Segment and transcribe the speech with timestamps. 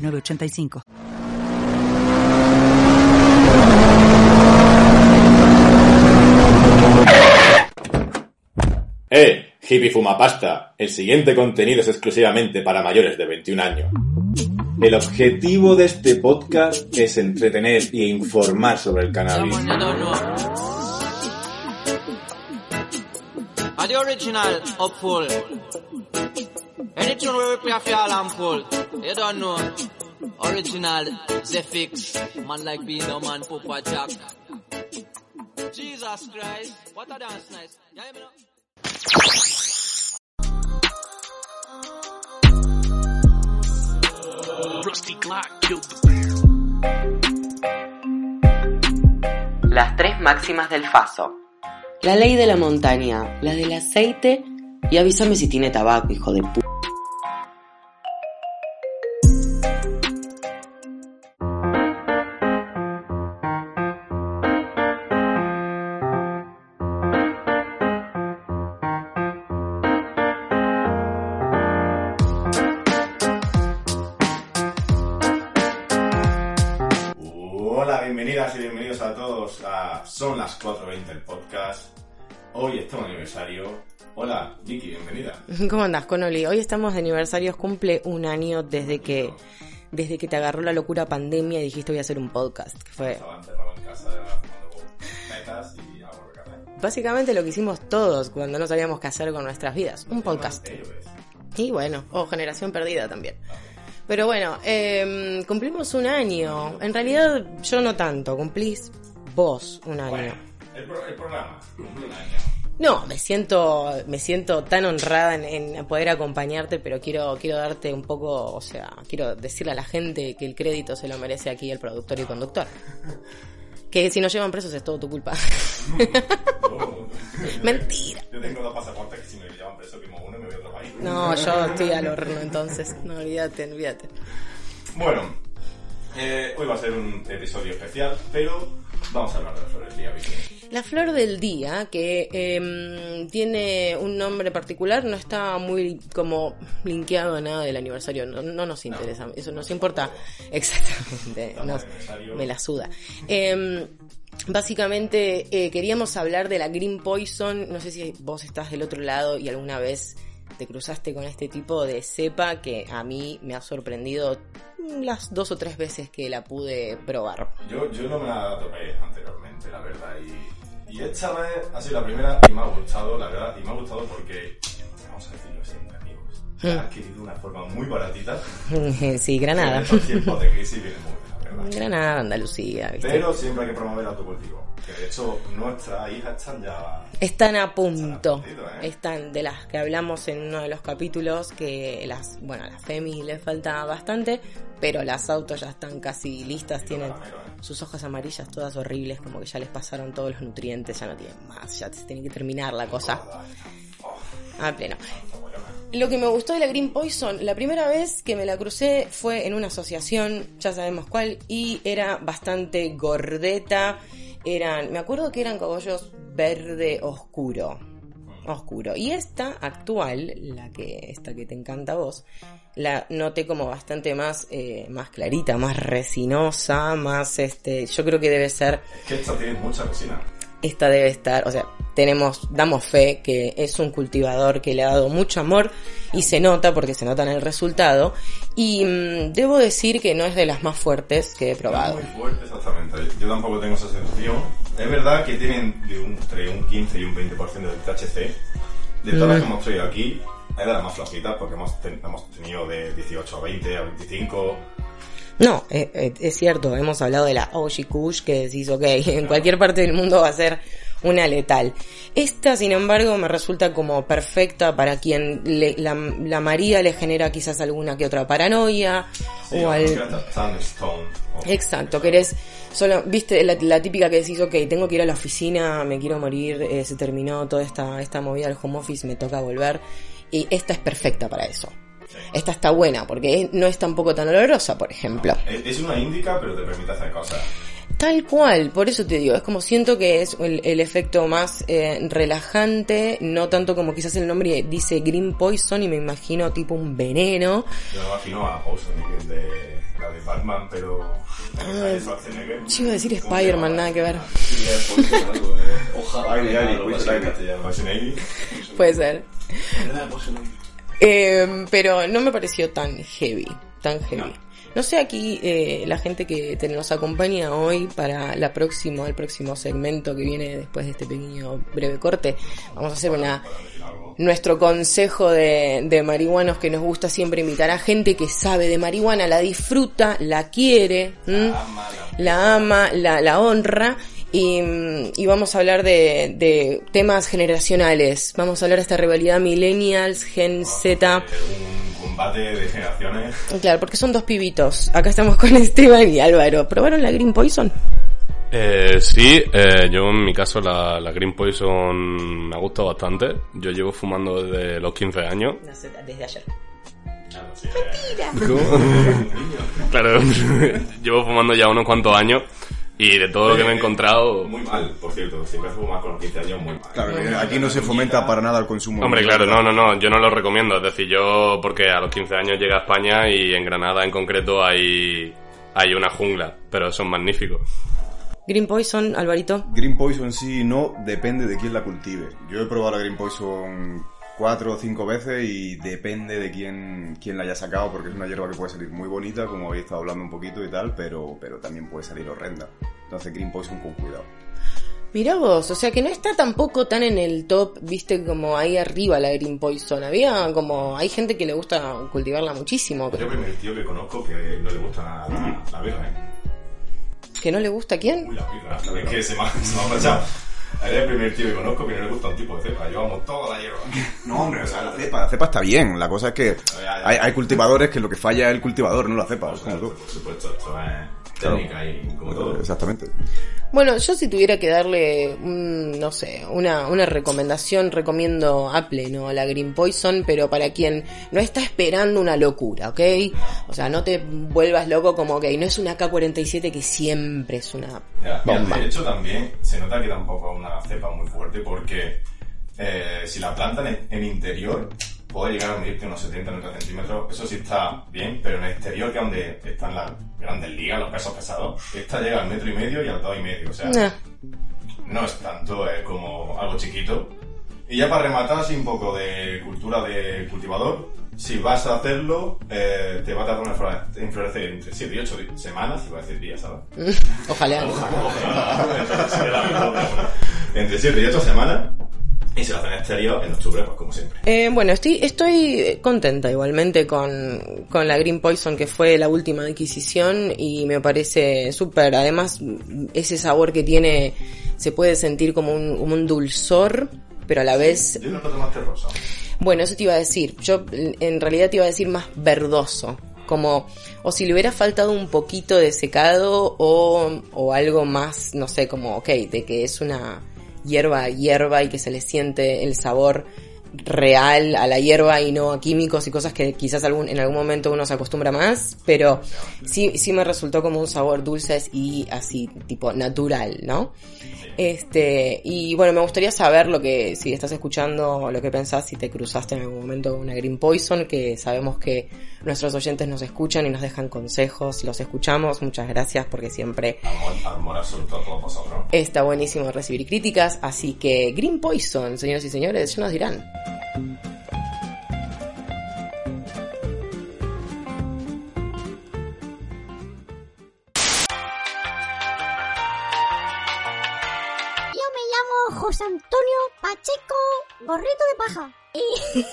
[0.00, 0.82] 906985.
[9.10, 9.46] ¡Eh!
[9.62, 10.74] Hippie Fumapasta.
[10.78, 13.92] El siguiente contenido es exclusivamente para mayores de 21 años.
[14.80, 19.54] El objetivo de este podcast es entretener e informar sobre el cannabis.
[23.98, 24.62] Original.
[27.10, 28.64] Anything where we play for all and full.
[29.02, 29.58] You don't know.
[30.44, 31.06] Original.
[32.46, 34.10] Man like being a man, Papa Jack.
[35.72, 36.72] Jesus Christ.
[36.94, 37.78] What a dance nice.
[37.92, 38.28] Yeah, you know?
[44.86, 46.30] Rusty Glock killed the bear.
[49.68, 51.32] Las tres máximas del Faso.
[52.02, 54.44] La ley de la montaña, la del aceite
[54.88, 56.69] y avísame si tiene tabaco, hijo de pu...
[77.82, 81.96] Hola, bienvenidas y bienvenidos a todos a Son las 4.20 el podcast.
[82.52, 83.70] Hoy estamos de aniversario.
[84.16, 85.42] Hola, Vicky, bienvenida.
[85.70, 86.44] ¿Cómo andás, Conoli?
[86.44, 89.32] Hoy estamos de aniversarios, cumple un año desde que
[89.92, 92.76] desde que te agarró la locura pandemia y dijiste voy a hacer un podcast.
[92.82, 94.76] que Fue Estaba encerrado en casa fumando
[95.30, 96.50] metas y agua de café.
[96.82, 100.68] básicamente lo que hicimos todos cuando no sabíamos qué hacer con nuestras vidas, un podcast.
[101.56, 103.36] Y bueno, o generación perdida también.
[104.10, 106.82] Pero bueno, eh, cumplimos un año.
[106.82, 108.90] En realidad yo no tanto, cumplís
[109.36, 110.10] vos un año.
[110.10, 110.34] Bueno,
[110.74, 112.36] el, pro- el programa cumple un año.
[112.80, 117.94] No, me siento, me siento tan honrada en, en poder acompañarte, pero quiero, quiero darte
[117.94, 121.48] un poco, o sea, quiero decirle a la gente que el crédito se lo merece
[121.48, 122.66] aquí el productor y conductor.
[123.92, 125.34] Que si nos llevan presos es todo tu culpa.
[127.62, 128.22] Mentira.
[128.32, 130.18] Yo tengo dos pasaportes que si me llevan preso quemo
[131.00, 132.94] No, yo estoy al horno entonces.
[133.04, 134.08] No, olvídate, olvídate.
[134.96, 135.34] Bueno,
[136.16, 138.68] eh, hoy va a ser un episodio especial, pero
[139.12, 140.68] vamos a hablar de la flor del día, Vicky.
[140.70, 146.54] La flor del día, que em, tiene un nombre particular, no está muy como
[146.84, 148.24] linkeado a nada del aniversario.
[148.26, 150.10] No, no nos interesa, eso nos importa
[150.52, 151.56] exactamente.
[151.64, 151.86] Nos-
[152.36, 152.88] me la suda.
[153.26, 153.84] Em,
[154.46, 157.72] básicamente eh, queríamos hablar de la Green Poison.
[157.72, 160.16] No sé si vos estás del otro lado y alguna vez
[160.58, 164.38] te cruzaste con este tipo de cepa que a mí me ha sorprendido
[165.00, 167.54] las dos o tres veces que la pude probar.
[167.68, 172.00] Yo, yo no me la topé anteriormente, la verdad, y, y esta vez ha sido
[172.00, 174.58] la primera y me ha gustado, la verdad, y me ha gustado porque,
[175.08, 178.40] vamos a decirlo siempre, amigos, la he adquirido una forma muy baratita.
[179.18, 179.76] sí, Granada.
[179.76, 181.72] En estos tiempos de crisis viene muy bien, verdad.
[181.76, 183.08] Granada, Andalucía, ¿viste?
[183.08, 187.04] Pero siempre hay que promover el autocultivo, que de hecho nuestras hijas están ya...
[187.20, 188.34] Están a Están punto.
[188.34, 188.86] a puntito, ¿eh?
[188.86, 192.82] Están de las que hablamos en uno de los capítulos que las, bueno, a las
[192.82, 194.40] Femi les falta bastante,
[194.80, 197.14] pero las autos ya están casi listas, tienen ¿eh?
[197.60, 201.16] sus hojas amarillas todas horribles, como que ya les pasaron todos los nutrientes, ya no
[201.16, 203.20] tienen más, ya se tiene que terminar la cosa
[204.60, 204.96] a pleno.
[205.92, 209.08] Lo que me gustó de la Green Poison, la primera vez que me la crucé
[209.10, 213.98] fue en una asociación, ya sabemos cuál, y era bastante gordeta.
[214.44, 217.80] Eran, me acuerdo que eran cogollos verde oscuro.
[218.46, 218.94] Oscuro.
[218.94, 222.24] Y esta actual, la que, esta que te encanta a vos,
[222.76, 228.30] la noté como bastante más, eh, más clarita, más resinosa, más este, yo creo que
[228.30, 230.20] debe ser Es que esta tiene mucha resina.
[230.62, 234.88] Esta debe estar, o sea, tenemos, damos fe que es un cultivador que le ha
[234.88, 235.70] dado mucho amor
[236.12, 238.14] y se nota porque se nota en el resultado.
[238.56, 241.94] Y mm, debo decir que no es de las más fuertes que he probado.
[241.94, 242.96] Muy fuerte, exactamente.
[243.20, 244.36] Yo tampoco tengo esa sensación.
[244.78, 248.34] Es verdad que tienen de un, entre un 15 y un 20% de THC.
[249.04, 250.20] De todas las que hemos traído aquí,
[250.50, 253.80] es de las más flojitas porque hemos, ten- hemos tenido de 18 a 20, a
[253.82, 254.56] 25.
[255.40, 259.26] No, eh, eh, es cierto, hemos hablado de la OG Kush que decís, ok, en
[259.26, 260.58] cualquier parte del mundo va a ser
[261.02, 261.72] una letal.
[262.14, 267.32] Esta, sin embargo, me resulta como perfecta para quien le- la, la María le genera
[267.32, 269.06] quizás alguna que otra paranoia
[269.48, 269.86] Sí, o al...
[270.34, 270.92] Thunderstone.
[271.34, 272.36] o- Exacto, querés
[272.72, 275.98] solo, viste, la, la típica que decís, ok, tengo que ir a la oficina, me
[275.98, 279.80] quiero morir, eh, se terminó toda esta, esta movida del home office, me toca volver.
[280.30, 281.70] Y esta es perfecta para eso.
[282.32, 285.36] Esta está buena, porque no es tampoco tan olorosa, por ejemplo.
[285.46, 287.40] Es es una índica, pero te permite hacer cosas.
[288.00, 291.62] Tal cual, por eso te digo, es como siento que es el, el efecto más
[291.68, 296.74] eh, relajante, no tanto como quizás el nombre dice Green Poison y me imagino tipo
[296.74, 297.66] un veneno.
[297.92, 298.94] Yo me imagino a Poison
[299.28, 301.14] de la de Batman, pero.
[301.58, 304.16] Yo iba a decir ¿Cómo se Spider-Man, nada que ver.
[304.38, 305.56] Sí, ya, Poison algo.
[305.98, 306.42] Ojalá.
[308.78, 309.24] Puede ser.
[311.00, 313.46] Eh, pero no me pareció tan heavy,
[313.82, 314.32] tan heavy.
[314.74, 319.14] No, sé aquí eh, la gente que te- nos acompaña hoy para la próxima, el
[319.14, 322.36] próximo segmento que viene después de este pequeño breve corte.
[322.76, 323.42] Vamos a hacer una
[324.18, 328.76] nuestro consejo de, de marihuanos que nos gusta siempre invitar a gente que sabe de
[328.78, 331.52] marihuana, la disfruta, la quiere, ¿m?
[332.18, 333.96] la ama, la, la honra.
[334.32, 334.60] Y,
[335.16, 338.32] y vamos a hablar de, de temas generacionales.
[338.36, 341.24] Vamos a hablar de esta rivalidad millennials, Gen Z.
[341.98, 343.34] Un combate de generaciones.
[343.60, 344.90] Claro, porque son dos pibitos.
[344.94, 346.68] Acá estamos con Esteban y Álvaro.
[346.68, 347.72] ¿Probaron la Green Poison?
[348.52, 353.34] Eh, sí, eh, yo en mi caso la, la Green Poison me ha gustado bastante.
[353.54, 355.56] Yo llevo fumando desde los 15 años.
[356.06, 356.44] desde ayer.
[359.90, 360.20] Claro,
[361.02, 362.42] llevo fumando ya unos cuantos años
[363.02, 364.44] y de todo lo que me he encontrado...
[364.44, 365.42] Muy mal, por cierto.
[365.46, 366.82] Si empiezas a fumar con los 15 años, muy mal.
[366.92, 369.02] Claro, que aquí no se fomenta para nada el consumo.
[369.02, 370.76] Hombre, claro, no, no, no, yo no lo recomiendo.
[370.76, 374.10] Es decir, yo porque a los 15 años llegué a España y en Granada en
[374.10, 375.32] concreto hay,
[375.74, 377.62] hay una jungla, pero son magníficos.
[378.46, 379.64] Green Poison, Alvarito.
[379.72, 382.28] Green Poison sí no depende de quién la cultive.
[382.50, 384.04] Yo he probado la Green Poison
[384.40, 388.26] cuatro o cinco veces y depende de quién, quién la haya sacado porque es una
[388.26, 391.36] hierba que puede salir muy bonita, como habéis estado hablando un poquito y tal, pero,
[391.38, 392.66] pero también puede salir horrenda.
[393.10, 394.22] Entonces Green Poison con cuidado.
[395.12, 398.76] Mirá vos, o sea que no está tampoco tan en el top, viste, como ahí
[398.76, 400.04] arriba la Green Poison.
[400.04, 403.84] Había como, hay gente que le gusta cultivarla muchísimo, Yo pero el primer tío que
[403.84, 406.30] conozco que no le gusta la, la, la birra, ¿eh?
[407.42, 408.28] que no le gusta a quién.
[408.28, 409.00] Uy, la birra.
[409.00, 410.24] Es que se me ha.
[410.86, 412.88] Es el primer tío que conozco que no le gusta un tipo de cepa.
[412.88, 413.78] Llevamos toda la hierba.
[414.26, 415.98] No, hombre, o sea, la cepa, la cepa está bien.
[415.98, 416.56] La cosa es que
[417.04, 419.52] hay, hay cultivadores que lo que falla es el cultivador, no la cepa.
[419.52, 419.92] como tú.
[419.92, 422.58] Por supuesto, esto es técnica y como todo.
[422.60, 423.06] Exactamente.
[423.72, 429.32] Bueno, yo si tuviera que darle, un, no sé, una, una recomendación, recomiendo Apple, ¿no?
[429.32, 433.00] La Green Poison, pero para quien no está esperando una locura, ¿ok?
[433.68, 437.72] O sea, no te vuelvas loco como, ok, no es una K-47 que siempre es
[437.74, 438.76] una Ya, bomba.
[438.78, 442.22] de hecho, también se nota que tampoco es una cepa muy fuerte porque
[442.76, 444.88] eh, si la plantan en, en interior
[445.32, 447.32] puede llegar a medirte unos 70 90 centímetros.
[447.32, 451.00] Eso sí está bien, pero en el exterior, que es donde están las grandes ligas,
[451.00, 453.70] los pesos pesados, esta llega al metro y medio y al dos y medio.
[453.70, 454.10] O sea, Nah.
[455.06, 457.28] no es tanto, es como algo chiquito.
[457.88, 462.58] Y ya para rematar así un poco de cultura de cultivador, si vas a hacerlo,
[462.68, 466.02] eh, te va a tardar una flore- en florecer entre 7 y 8 di- semanas,
[466.08, 467.20] iba a decir días, ¿sabes?
[467.48, 467.82] Ojalá.
[470.74, 471.90] entre 7 y 8 semanas,
[472.56, 474.40] y se lo hacen en exterior en octubre, pues como siempre.
[474.44, 479.62] Eh, bueno, estoy, estoy contenta igualmente con, con la Green Poison que fue la última
[479.62, 482.14] adquisición y me parece súper.
[482.14, 482.60] Además,
[483.14, 484.34] ese sabor que tiene
[484.76, 487.08] se puede sentir como un, como un dulzor,
[487.46, 489.08] pero a la vez Yo no noto más terroso.
[489.60, 490.56] Bueno, eso te iba a decir.
[490.60, 493.16] Yo en realidad te iba a decir más verdoso.
[493.46, 493.86] Como,
[494.22, 498.86] o si le hubiera faltado un poquito de secado o, o algo más, no sé,
[498.86, 500.40] como, ok, de que es una
[500.84, 503.46] hierba hierba y que se le siente el sabor
[503.92, 507.56] real a la hierba y no a químicos y cosas que quizás algún, en algún
[507.56, 509.40] momento uno se acostumbra más, pero
[509.84, 514.12] sí, sí me resultó como un sabor dulce y así, tipo natural, ¿no?
[514.76, 519.16] Este, y bueno, me gustaría saber lo que, si estás escuchando, lo que pensás, si
[519.16, 522.28] te cruzaste en algún momento una Green Poison, que sabemos que
[522.64, 527.52] nuestros oyentes nos escuchan y nos dejan consejos, los escuchamos, muchas gracias porque siempre Amor,
[527.64, 529.04] amor absoluto a todos vosotros.
[529.12, 533.64] está buenísimo recibir críticas, así que Green Poison, señoras y señores, ya nos dirán.
[545.14, 547.54] Yo me llamo José Antonio Pacheco
[548.06, 548.94] Gorrito de Paja.
[549.12, 549.64] Y,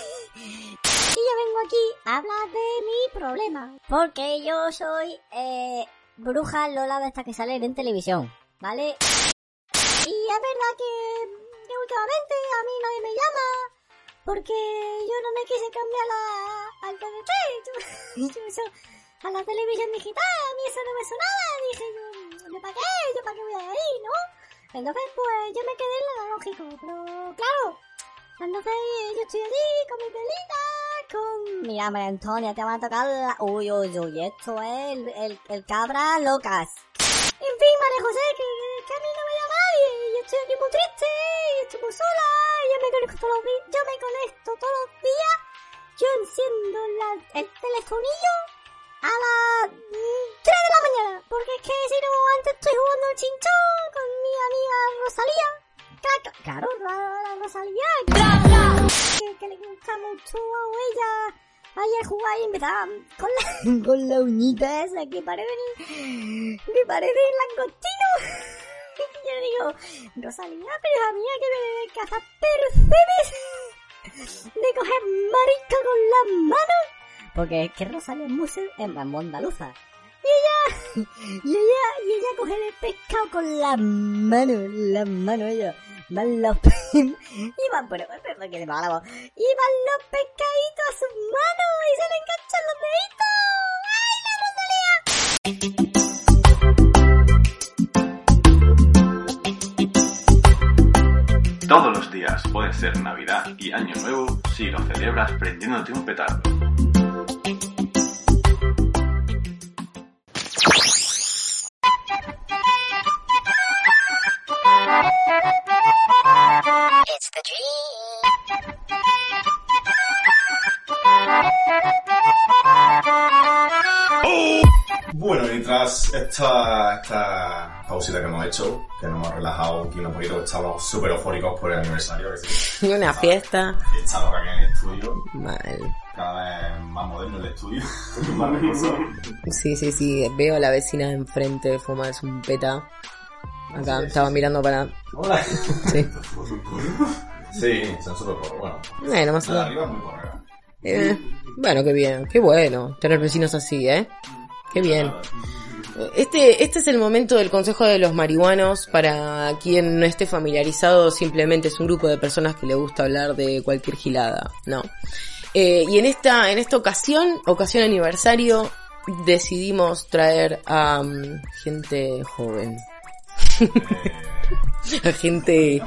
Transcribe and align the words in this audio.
y 1.17 1.19
yo 1.19 1.33
vengo 1.45 1.59
aquí 1.65 1.86
a 2.05 2.17
hablar 2.17 2.47
de 2.51 2.67
mi 2.86 3.19
problema. 3.19 3.77
Porque 3.89 4.43
yo 4.43 4.71
soy 4.71 5.19
eh, 5.31 5.86
bruja 6.17 6.69
Lola 6.69 7.00
de 7.00 7.07
esta 7.07 7.24
que 7.24 7.33
salen 7.33 7.63
en 7.63 7.74
televisión, 7.74 8.31
¿vale? 8.59 8.95
Y 10.05 10.15
es 10.33 10.39
verdad 10.50 10.74
que, 10.77 10.93
últimamente 11.74 12.36
a 12.53 12.62
mí 12.63 12.74
nadie 12.83 13.01
me 13.01 13.09
llama 13.09 13.47
porque 14.25 14.53
yo 14.53 15.15
no 15.24 15.31
me 15.33 15.45
quise 15.45 15.67
cambiar 15.71 16.07
a, 16.12 16.88
al 16.88 16.95
TDT. 17.00 17.31
Yo, 17.65 18.27
yo 18.27 18.63
a 19.24 19.31
la 19.31 19.43
televisión 19.43 19.91
digital, 19.93 20.24
a 20.24 20.55
mí 20.55 20.62
eso 20.67 20.79
no 20.86 20.93
me 20.93 21.03
sonaba. 21.03 21.47
Dije 21.71 21.86
yo, 21.95 22.53
¿yo 22.53 22.62
para 22.62 22.74
qué? 22.74 22.91
¿Yo 23.15 23.24
para 23.24 23.36
qué 23.36 23.41
voy 23.41 23.53
a 23.55 23.74
ir, 23.74 23.97
no? 24.03 24.15
Entonces, 24.79 25.03
pues 25.15 25.55
yo 25.55 25.62
me 25.65 25.75
quedé 25.77 25.97
en 25.97 26.05
lo 26.07 26.36
lógico. 26.36 26.63
Pero 26.81 27.36
claro, 27.36 27.79
entonces 28.39 28.74
yo 29.15 29.21
estoy 29.24 29.41
allí 29.41 29.67
con 29.89 29.97
mi 29.97 30.13
pelita, 30.13 30.76
con... 31.12 31.62
María 31.62 32.08
Antonia, 32.08 32.54
te 32.54 32.64
va 32.64 32.76
a 32.76 32.80
tocar 32.80 33.08
la... 33.08 33.36
Uy, 33.40 33.72
uy, 33.72 34.00
uy, 34.00 34.26
esto 34.26 34.62
es 34.62 34.92
el, 34.92 35.08
el, 35.10 35.40
el 35.50 35.66
cabra 35.66 36.20
locas. 36.20 36.70
En 37.40 37.56
fin, 37.60 37.74
María 37.82 38.02
José, 38.02 38.26
que, 38.38 38.48
que 38.88 38.94
a 38.94 39.00
mí 39.04 39.10
no 39.16 39.24
me 39.28 39.34
llama 39.38 39.56
nadie. 39.58 39.88
Yo 40.14 40.20
estoy 40.26 40.40
aquí 40.44 40.56
muy 40.60 40.72
triste, 40.76 41.10
estoy 41.64 41.82
muy 41.82 41.94
sola, 41.94 42.28
yo 42.70 42.76
me 42.84 42.90
conecto 42.92 43.18
todos 43.22 43.36
los 43.36 43.44
días. 43.46 43.64
Yo 43.74 43.80
me 43.88 43.96
conecto 44.06 44.50
todos 44.58 44.76
los 44.82 44.92
días. 45.08 45.36
Yo 45.98 46.08
enciendo 46.20 46.80
la, 47.00 47.10
el 47.40 47.48
telefonillo 47.62 48.34
a 49.02 49.14
las 49.24 49.72
mm, 49.72 50.28
3 50.44 50.56
de 50.66 50.72
la 50.74 50.82
mañana. 50.88 51.24
Porque 51.30 51.52
es 51.56 51.62
que 51.62 51.76
si 51.88 51.98
no, 52.04 52.12
antes 52.38 52.54
estoy 52.54 52.76
jugando 52.78 53.06
al 53.08 53.18
chinchón 53.22 53.80
con 53.96 54.08
mi 54.24 54.34
amiga 54.48 54.78
Rosalía. 55.04 55.50
Claro, 56.44 56.68
la, 56.80 56.96
la 57.24 57.36
Rosalía. 57.42 58.16
Que, 59.27 59.48
le 59.48 59.57
gusta 59.57 59.91
mucho 59.98 60.38
a 60.38 60.63
ella. 60.88 61.36
Ayer 61.75 62.07
jugar 62.07 62.39
y 62.39 62.43
empezaba 62.46 62.88
con 63.19 63.29
la, 63.36 63.86
con 63.86 64.10
la 64.10 64.22
uñita 64.22 64.86
esa 64.86 65.05
que 65.05 65.22
parecen, 65.22 66.57
que 66.65 66.86
parecen 66.88 67.34
langostinos. 67.57 68.19
Yo 69.27 69.36
digo, 69.41 69.65
Rosalía, 70.15 70.72
pero 70.81 71.05
a 71.07 71.12
mí 71.12 71.22
que 71.41 71.48
me 71.53 71.93
cazar 71.93 72.24
percebes 72.39 73.27
de 74.55 74.69
coger 74.75 75.01
marisco 75.34 75.77
con 75.84 76.00
las 76.13 76.27
manos. 76.43 76.84
Porque 77.36 77.65
es 77.65 77.74
que 77.74 77.86
Rosalía 77.86 78.27
es 78.27 78.31
muy, 78.31 79.25
es. 79.25 79.74
Y 80.24 80.27
ella, 80.38 80.57
y 81.43 81.51
ella, 81.51 81.84
y 82.05 82.12
ella 82.13 82.27
coge 82.38 82.53
el 82.53 82.74
pescado 82.79 83.29
con 83.29 83.60
las 83.60 83.77
manos, 83.77 84.72
las 84.72 85.10
manos, 85.10 85.48
ella. 85.50 85.75
Van 86.10 86.42
los 86.42 86.58
pe- 86.60 86.70
y 86.94 87.16
van, 87.72 87.88
bueno, 87.90 88.06
que 88.50 88.60
le 88.60 88.66
la 88.82 88.90
voz. 88.90 89.04
Van 89.04 89.74
los 89.88 90.02
pescaditos 90.10 90.86
a 90.88 90.94
sus 90.94 91.14
manos 91.36 91.72
y 91.84 91.94
se 92.00 92.06
le 92.08 92.16
enganchan 92.22 92.64
los 92.68 92.78
deditos. 92.86 93.32
¡Ay, 93.98 94.16
la 94.26 94.34
Rosalía! 94.44 95.28
Todos 101.68 101.98
los 101.98 102.12
días 102.12 102.42
puede 102.54 102.72
ser 102.74 102.98
Navidad 103.02 103.46
y 103.58 103.72
Año 103.72 103.94
Nuevo 104.02 104.40
si 104.56 104.66
lo 104.72 104.80
celebras 104.94 105.32
prendiéndote 105.34 105.92
un 105.92 106.06
petardo. 106.06 106.66
Pausita 127.98 128.20
que 128.20 128.25
hemos 128.25 128.46
hecho, 128.46 128.88
que 129.01 129.08
nos 129.08 129.16
hemos 129.18 129.36
relajado 129.36 129.84
aquí 129.84 130.00
un 130.00 130.13
poquito, 130.13 130.44
estamos 130.44 130.86
súper 130.88 131.12
eufóricos 131.12 131.60
por 131.60 131.72
el 131.72 131.80
aniversario. 131.80 132.30
Sí. 132.38 132.88
Y 132.88 132.94
una 132.94 133.13
fiesta. 133.13 133.75
Está 134.04 134.24
loca 134.25 134.38
aquí 134.39 134.50
en 134.50 134.60
el 134.60 134.72
estudio, 134.72 135.16
Mal. 135.34 135.96
cada 136.16 136.44
vez 136.44 136.82
más 136.86 137.08
moderno 137.08 137.38
el 137.38 137.46
estudio, 137.48 137.82
más. 138.36 138.62
Sí, 139.51 139.75
sí, 139.75 139.92
sí. 139.92 140.27
Veo 140.38 140.56
a 140.56 140.60
la 140.60 140.70
vecina 140.70 141.08
de 141.08 141.13
enfrente 141.13 141.80
fumarse 141.80 142.25
un 142.25 142.42
peta. 142.42 142.88
Acá, 143.75 144.01
estaba 144.04 144.30
mirando 144.30 144.62
para... 144.62 144.88
Hola. 145.13 145.42
Sí. 145.92 146.08
Sí, 147.60 147.96
son 148.04 148.16
súper 148.18 148.36
porros. 148.36 148.60
Bueno, 148.60 148.80
Bueno, 149.08 149.34
más 149.34 149.48
la 149.48 149.63
de 149.63 149.70
menos. 149.70 149.70
arriba 149.70 149.84
es 149.84 149.89
muy 149.89 150.01
porrera. 150.01 150.44
Eh, 150.84 151.20
bueno, 151.58 151.84
qué 151.84 151.94
bien. 151.94 152.27
Qué 152.27 152.39
bueno 152.39 152.96
tener 153.01 153.20
vecinos 153.20 153.56
así, 153.56 153.88
¿eh? 153.89 154.08
Qué 154.74 154.82
bien. 154.82 155.12
Este, 156.16 156.63
este 156.63 156.80
es 156.80 156.88
el 156.88 156.98
momento 156.98 157.36
del 157.36 157.50
Consejo 157.50 157.86
de 157.86 158.00
los 158.00 158.13
Marihuanos. 158.13 158.88
Para 158.88 159.51
quien 159.62 160.00
no 160.00 160.06
esté 160.06 160.25
familiarizado, 160.25 161.12
simplemente 161.12 161.68
es 161.70 161.80
un 161.80 161.88
grupo 161.88 162.08
de 162.08 162.18
personas 162.18 162.56
que 162.56 162.68
le 162.68 162.75
gusta 162.75 163.04
hablar 163.04 163.36
de 163.36 163.62
cualquier 163.63 163.96
gilada, 163.96 164.51
¿no? 164.66 164.84
Eh, 165.54 165.86
y 165.89 165.98
en 165.98 166.06
esta, 166.06 166.51
en 166.51 166.58
esta 166.58 166.77
ocasión, 166.77 167.39
ocasión 167.46 167.84
aniversario, 167.84 168.70
decidimos 169.25 170.08
traer 170.08 170.62
a 170.66 171.01
mm, 171.01 171.42
gente 171.63 172.24
joven. 172.24 172.77
a 175.04 175.12
gente 175.12 175.82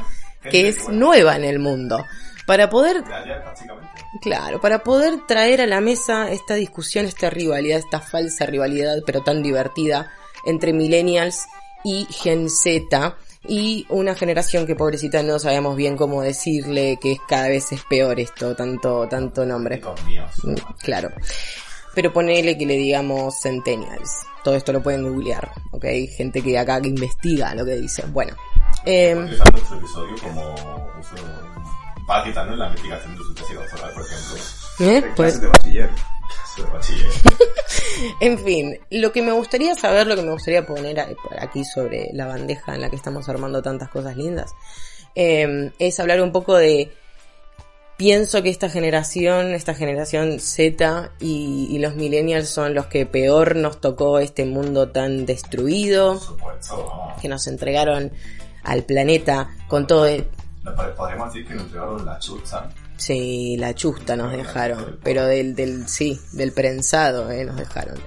que 0.51 0.69
es 0.69 0.89
nueva 0.89 1.37
en 1.37 1.45
el 1.45 1.59
mundo. 1.59 2.05
Para 2.47 2.69
poder. 2.69 3.05
Claro, 4.21 4.61
para 4.61 4.83
poder 4.83 5.27
traer 5.27 5.61
a 5.61 5.67
la 5.67 5.81
mesa 5.81 6.31
esta 6.31 6.55
discusión, 6.55 7.07
esta 7.07 7.31
rivalidad, 7.31 7.79
esta 7.79 8.01
falsa 8.01 8.45
rivalidad, 8.47 8.99
pero 9.07 9.23
tan 9.23 9.43
divertida, 9.43 10.11
entre 10.45 10.73
millennials 10.73 11.47
y 11.85 12.07
Gen 12.11 12.51
Z, 12.51 13.17
y 13.47 13.87
una 13.89 14.15
generación 14.15 14.67
que 14.67 14.77
pobrecita 14.77 15.23
no 15.23 15.39
sabemos 15.39 15.77
bien 15.77 15.97
cómo 15.97 16.23
decirle, 16.23 16.99
que 17.01 17.13
es 17.13 17.21
cada 17.27 17.49
vez 17.49 17.73
es 17.73 17.83
peor 17.85 18.19
esto, 18.21 18.55
tanto, 18.55 19.09
tanto 19.09 19.47
nombre. 19.47 19.81
Mm, 20.43 20.55
Claro. 20.79 21.11
Pero 21.95 22.13
ponele 22.13 22.57
que 22.57 22.67
le 22.67 22.75
digamos 22.77 23.41
centennials. 23.43 24.11
Todo 24.45 24.55
esto 24.55 24.73
lo 24.73 24.83
pueden 24.83 25.03
googlear, 25.03 25.51
¿ok? 25.73 25.85
Gente 26.17 26.41
que 26.41 26.57
acá 26.59 26.81
que 26.81 26.89
investiga 26.89 27.55
lo 27.55 27.65
que 27.65 27.77
dice. 27.77 28.05
Bueno. 28.07 28.37
Eh, 28.87 29.15
como 30.23 30.55
quitarnos 32.25 32.59
la 32.59 32.67
investigación 32.67 33.17
de 33.17 33.23
su 33.23 33.55
doctoral, 33.55 33.93
por 33.95 34.05
ejemplo. 34.07 34.37
¿eh? 34.81 35.13
Pues- 35.17 35.41
de 35.41 35.47
bachiller. 35.47 35.91
De 36.57 36.63
bachiller. 36.65 37.11
En 38.21 38.39
fin, 38.39 38.79
lo 38.91 39.13
que 39.13 39.21
me 39.21 39.33
gustaría 39.33 39.75
saber, 39.75 40.07
lo 40.07 40.17
que 40.17 40.23
me 40.23 40.33
gustaría 40.33 40.65
poner 40.65 40.99
aquí 41.39 41.65
sobre 41.65 42.09
la 42.15 42.27
bandeja 42.27 42.75
en 42.75 42.81
la 42.81 42.89
que 42.89 42.97
estamos 42.97 43.29
armando 43.29 43.61
tantas 43.63 43.91
cosas 43.91 44.17
lindas, 44.17 44.55
eh, 45.15 45.71
es 45.79 46.01
hablar 46.01 46.23
un 46.23 46.33
poco 46.33 46.57
de... 46.57 46.93
Pienso 47.99 48.43
que 48.43 48.49
esta 48.49 48.71
generación, 48.71 49.53
esta 49.53 49.75
generación 49.75 50.41
Z 50.41 51.11
y, 51.21 51.69
y 51.71 51.79
los 51.79 51.95
millennials 51.97 52.49
son 52.49 52.73
los 52.75 52.87
que 52.87 53.05
peor 53.05 53.57
nos 53.57 53.79
tocó 53.83 54.19
este 54.19 54.47
mundo 54.47 54.89
tan 54.89 55.27
destruido, 55.27 56.19
que 57.21 57.29
nos 57.29 57.47
entregaron 57.47 58.11
al 58.65 58.85
planeta 58.85 59.51
con 59.69 59.87
todo 59.87 60.07
Podríamos 60.97 61.33
decir 61.33 61.49
que 61.49 61.55
nos 61.55 61.65
entregaron 61.65 62.05
la 62.05 62.19
chusta. 62.19 62.69
Sí, 62.97 63.57
la 63.57 63.75
chusta 63.75 64.15
nos 64.15 64.33
dejaron, 64.33 64.99
pero 65.03 65.25
del, 65.25 65.55
del, 65.55 65.89
sí, 65.89 66.21
del 66.33 66.53
prensado, 66.53 67.31
eh, 67.31 67.45
nos 67.45 67.57
dejaron. 67.57 67.99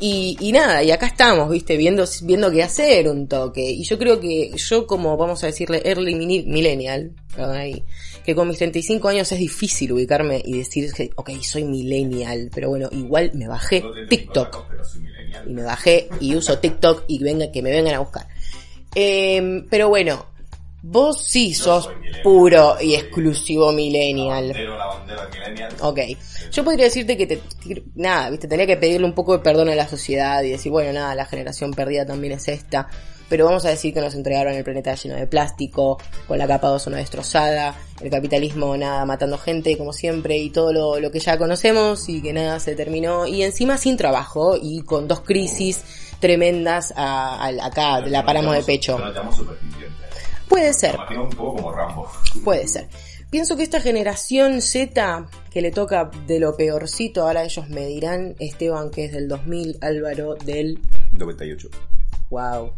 Y, 0.00 0.36
y 0.40 0.50
nada, 0.50 0.82
y 0.82 0.90
acá 0.90 1.06
estamos, 1.06 1.48
viste, 1.48 1.76
viendo, 1.76 2.04
viendo 2.24 2.50
qué 2.50 2.64
hacer 2.64 3.08
un 3.08 3.28
toque. 3.28 3.62
Y 3.62 3.84
yo 3.84 3.96
creo 3.96 4.18
que 4.18 4.50
yo 4.56 4.86
como, 4.86 5.16
vamos 5.16 5.44
a 5.44 5.46
decirle, 5.46 5.82
early 5.84 6.16
millennial, 6.16 7.12
ahí, 7.38 7.84
que 8.24 8.34
con 8.34 8.48
mis 8.48 8.58
35 8.58 9.08
años 9.08 9.30
es 9.30 9.38
difícil 9.38 9.92
ubicarme 9.92 10.42
y 10.44 10.58
decir 10.58 10.92
que, 10.92 11.10
ok, 11.14 11.30
soy 11.42 11.64
millennial, 11.64 12.50
pero 12.52 12.70
bueno, 12.70 12.88
igual 12.90 13.30
me 13.34 13.46
bajé 13.46 13.84
TikTok. 14.08 14.66
Y 15.46 15.52
me 15.52 15.62
bajé 15.62 16.08
y 16.20 16.34
uso 16.34 16.58
TikTok 16.58 17.04
y 17.06 17.22
venga, 17.22 17.52
que 17.52 17.62
me 17.62 17.70
vengan 17.70 17.94
a 17.94 18.00
buscar. 18.00 18.26
Em, 18.94 19.66
pero 19.68 19.88
bueno, 19.88 20.26
vos 20.86 21.24
sí 21.24 21.54
Yo 21.54 21.64
sos 21.64 21.84
soy 21.84 21.94
millennial. 21.96 22.22
puro 22.22 22.76
y 22.80 22.94
exclusivo 22.94 23.72
millennial. 23.72 24.48
bandera, 24.48 24.76
la 24.76 24.86
bandera 24.86 25.28
millennial. 25.28 25.72
Ok. 25.80 25.98
Yo 26.52 26.62
podría 26.64 26.84
decirte 26.84 27.16
que 27.16 27.26
te, 27.26 27.40
que- 27.66 27.82
nada, 27.94 28.28
viste, 28.30 28.46
tendría 28.48 28.66
que 28.66 28.76
pedirle 28.76 29.06
un 29.06 29.14
poco 29.14 29.32
de 29.32 29.38
perdón 29.42 29.70
a 29.70 29.74
la 29.74 29.88
sociedad 29.88 30.42
y 30.42 30.50
decir, 30.50 30.70
bueno, 30.70 30.92
nada, 30.92 31.14
la 31.14 31.24
generación 31.24 31.72
perdida 31.72 32.04
también 32.04 32.34
es 32.34 32.48
esta. 32.48 32.86
Pero 33.30 33.46
vamos 33.46 33.64
a 33.64 33.70
decir 33.70 33.94
que 33.94 34.02
nos 34.02 34.14
entregaron 34.14 34.52
el 34.52 34.62
planeta 34.62 34.94
lleno 34.94 35.16
de 35.16 35.26
plástico, 35.26 35.98
con 36.28 36.36
la 36.36 36.46
capa 36.46 36.68
de 36.68 36.74
ozono 36.74 36.98
destrozada, 36.98 37.74
el 38.02 38.10
capitalismo 38.10 38.76
nada 38.76 39.06
matando 39.06 39.38
gente 39.38 39.78
como 39.78 39.94
siempre 39.94 40.36
y 40.36 40.50
todo 40.50 40.74
lo, 40.74 41.00
lo 41.00 41.10
que 41.10 41.20
ya 41.20 41.38
conocemos 41.38 42.06
y 42.10 42.20
que 42.20 42.34
nada 42.34 42.60
se 42.60 42.76
terminó 42.76 43.26
y 43.26 43.42
encima 43.42 43.78
sin 43.78 43.96
trabajo 43.96 44.58
y 44.60 44.82
con 44.82 45.08
dos 45.08 45.22
crisis 45.22 45.82
tremendas 46.20 46.92
a- 46.96 47.46
acá, 47.62 48.00
la 48.00 48.24
paramos 48.26 48.54
de 48.56 48.62
pecho. 48.62 48.98
Puede 50.54 50.72
ser. 50.72 50.96
Un 51.18 51.30
poco 51.30 51.56
como 51.56 51.72
Rambo. 51.72 52.08
Puede 52.44 52.68
ser. 52.68 52.88
Pienso 53.28 53.56
que 53.56 53.64
esta 53.64 53.80
generación 53.80 54.62
Z, 54.62 55.26
que 55.50 55.60
le 55.60 55.72
toca 55.72 56.10
de 56.28 56.38
lo 56.38 56.56
peorcito, 56.56 57.22
ahora 57.22 57.42
ellos 57.42 57.68
me 57.68 57.86
dirán, 57.86 58.36
Esteban, 58.38 58.90
que 58.90 59.06
es 59.06 59.12
del 59.12 59.26
2000, 59.26 59.78
Álvaro 59.80 60.36
del... 60.36 60.78
98. 61.12 61.68
Wow. 62.30 62.72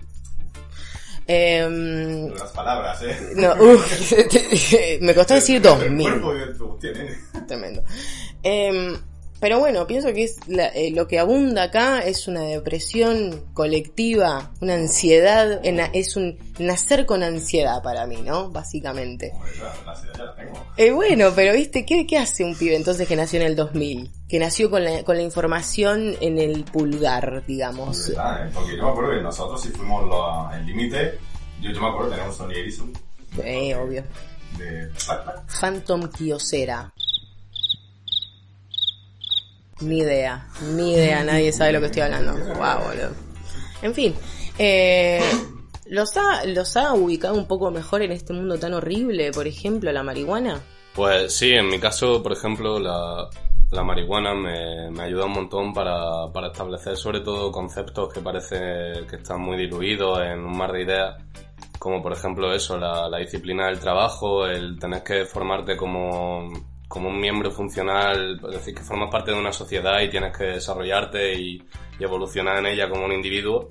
Em, 1.27 2.29
Las 2.33 2.51
palabras, 2.53 3.03
¿eh? 3.03 3.15
no, 3.35 3.53
uf, 3.63 4.13
me 5.03 5.15
costó 5.15 5.35
decir 5.35 5.57
El 5.57 5.63
2000. 5.63 6.09
cuerpo 6.09 6.35
de 6.35 6.55
tu 6.55 6.79
tiene. 6.79 7.19
Tremendo. 7.47 7.83
Em, 8.43 8.97
pero 9.47 9.61
bueno, 9.61 9.87
pienso 9.87 10.13
que 10.13 10.25
es 10.25 10.39
la- 10.49 10.67
eh, 10.71 10.91
lo 10.91 11.07
que 11.07 11.21
abunda 11.21 11.63
acá 11.63 12.01
es 12.01 12.27
una 12.27 12.41
depresión 12.41 13.45
colectiva, 13.55 14.51
una 14.61 14.75
ansiedad, 14.75 15.65
en- 15.65 15.79
es 15.93 16.17
un 16.17 16.37
nacer 16.59 17.07
con 17.07 17.23
ansiedad 17.23 17.81
para 17.81 18.09
mí, 18.09 18.23
¿no? 18.23 18.51
Básicamente. 18.51 19.33
Eh, 20.77 20.91
bueno, 20.91 21.31
pero 21.37 21.53
viste, 21.55 21.87
¿qué, 21.87 22.09
¿qué 22.09 22.19
hace 22.19 22.43
un 22.45 22.57
pibe 22.57 22.75
entonces 22.75 23.07
que 23.07 23.15
nació 23.15 23.41
en 23.41 23.47
el 23.47 23.55
2000? 23.55 24.11
Que 24.29 24.41
nació 24.41 24.69
con 24.69 24.83
la, 24.83 25.05
con 25.05 25.17
la 25.17 25.23
información 25.23 26.17
en 26.21 26.39
el 26.39 26.65
pulgar, 26.65 27.45
digamos. 27.47 28.09
¿Verdad, 28.09 28.49
eh? 28.49 28.51
Porque 28.53 28.77
yo 28.77 28.83
me 28.83 28.89
acuerdo 28.91 29.11
que 29.13 29.23
nosotros 29.23 29.63
si 29.63 29.69
fuimos 29.69 30.09
lo- 30.09 30.51
el 30.53 30.67
límite, 30.67 31.19
yo, 31.63 31.71
yo 31.71 31.81
me 31.81 31.87
acuerdo 31.87 32.11
tener 32.11 32.27
un 32.27 32.35
Sony 32.35 32.51
Ericsson 32.51 32.93
Eh, 33.45 33.77
obvio. 33.77 34.03
de... 34.59 34.91
Phantom 35.61 36.09
Kyocera. 36.11 36.93
Ni 39.81 39.99
idea, 39.99 40.47
ni 40.75 40.95
idea, 40.95 41.23
nadie 41.23 41.53
sabe 41.53 41.73
lo 41.73 41.81
que 41.81 41.87
estoy 41.87 42.03
hablando. 42.03 42.33
Wow, 42.33 42.89
boludo. 42.89 43.11
En 43.83 43.95
fin, 43.95 44.15
eh, 44.59 45.21
¿los, 45.87 46.17
ha, 46.17 46.47
¿los 46.47 46.77
ha 46.77 46.95
ubicado 46.95 47.35
un 47.35 47.47
poco 47.47 47.71
mejor 47.71 48.03
en 48.03 48.13
este 48.13 48.33
mundo 48.33 48.59
tan 48.59 48.73
horrible, 48.73 49.33
por 49.33 49.47
ejemplo, 49.47 49.93
la 49.93 50.03
marihuana? 50.03 50.63
Pues 50.95 51.35
sí, 51.35 51.53
en 51.53 51.69
mi 51.69 51.79
caso, 51.79 52.23
por 52.23 52.33
ejemplo, 52.33 52.79
la, 52.79 53.29
la 53.71 53.83
marihuana 53.83 54.35
me, 54.35 54.91
me 54.91 55.03
ayuda 55.03 55.27
un 55.27 55.33
montón 55.33 55.75
para, 55.75 56.33
para 56.33 56.47
establecer 56.49 56.97
sobre 56.97 57.21
todo 57.21 57.53
conceptos 57.53 58.13
que 58.13 58.21
parece 58.21 58.57
que 59.09 59.17
están 59.17 59.43
muy 59.43 59.59
diluidos 59.59 60.21
en 60.21 60.41
un 60.41 60.57
mar 60.57 60.73
de 60.73 60.85
ideas, 60.85 61.23
como 61.79 62.03
por 62.03 62.15
ejemplo 62.15 62.55
eso, 62.55 62.79
la, 62.79 63.11
la 63.11 63.19
disciplina 63.19 63.67
del 63.67 63.79
trabajo, 63.79 64.47
el 64.47 64.79
tener 64.79 65.03
que 65.03 65.27
formarte 65.27 65.77
como, 65.77 66.51
como 66.89 67.09
un 67.09 67.21
miembro 67.21 67.51
funcional, 67.51 68.41
es 68.45 68.55
decir, 68.55 68.75
que 68.75 68.83
formas 68.83 69.11
parte 69.11 69.33
de 69.33 69.39
una 69.39 69.53
sociedad 69.53 70.01
y 70.01 70.11
tienes 70.11 70.37
que 70.37 70.45
desarrollarte 70.45 71.35
y, 71.35 71.63
y 71.99 72.05
evolucionar 72.05 72.59
en 72.59 72.67
ella 72.67 72.89
como 72.89 73.05
un 73.05 73.13
individuo. 73.13 73.71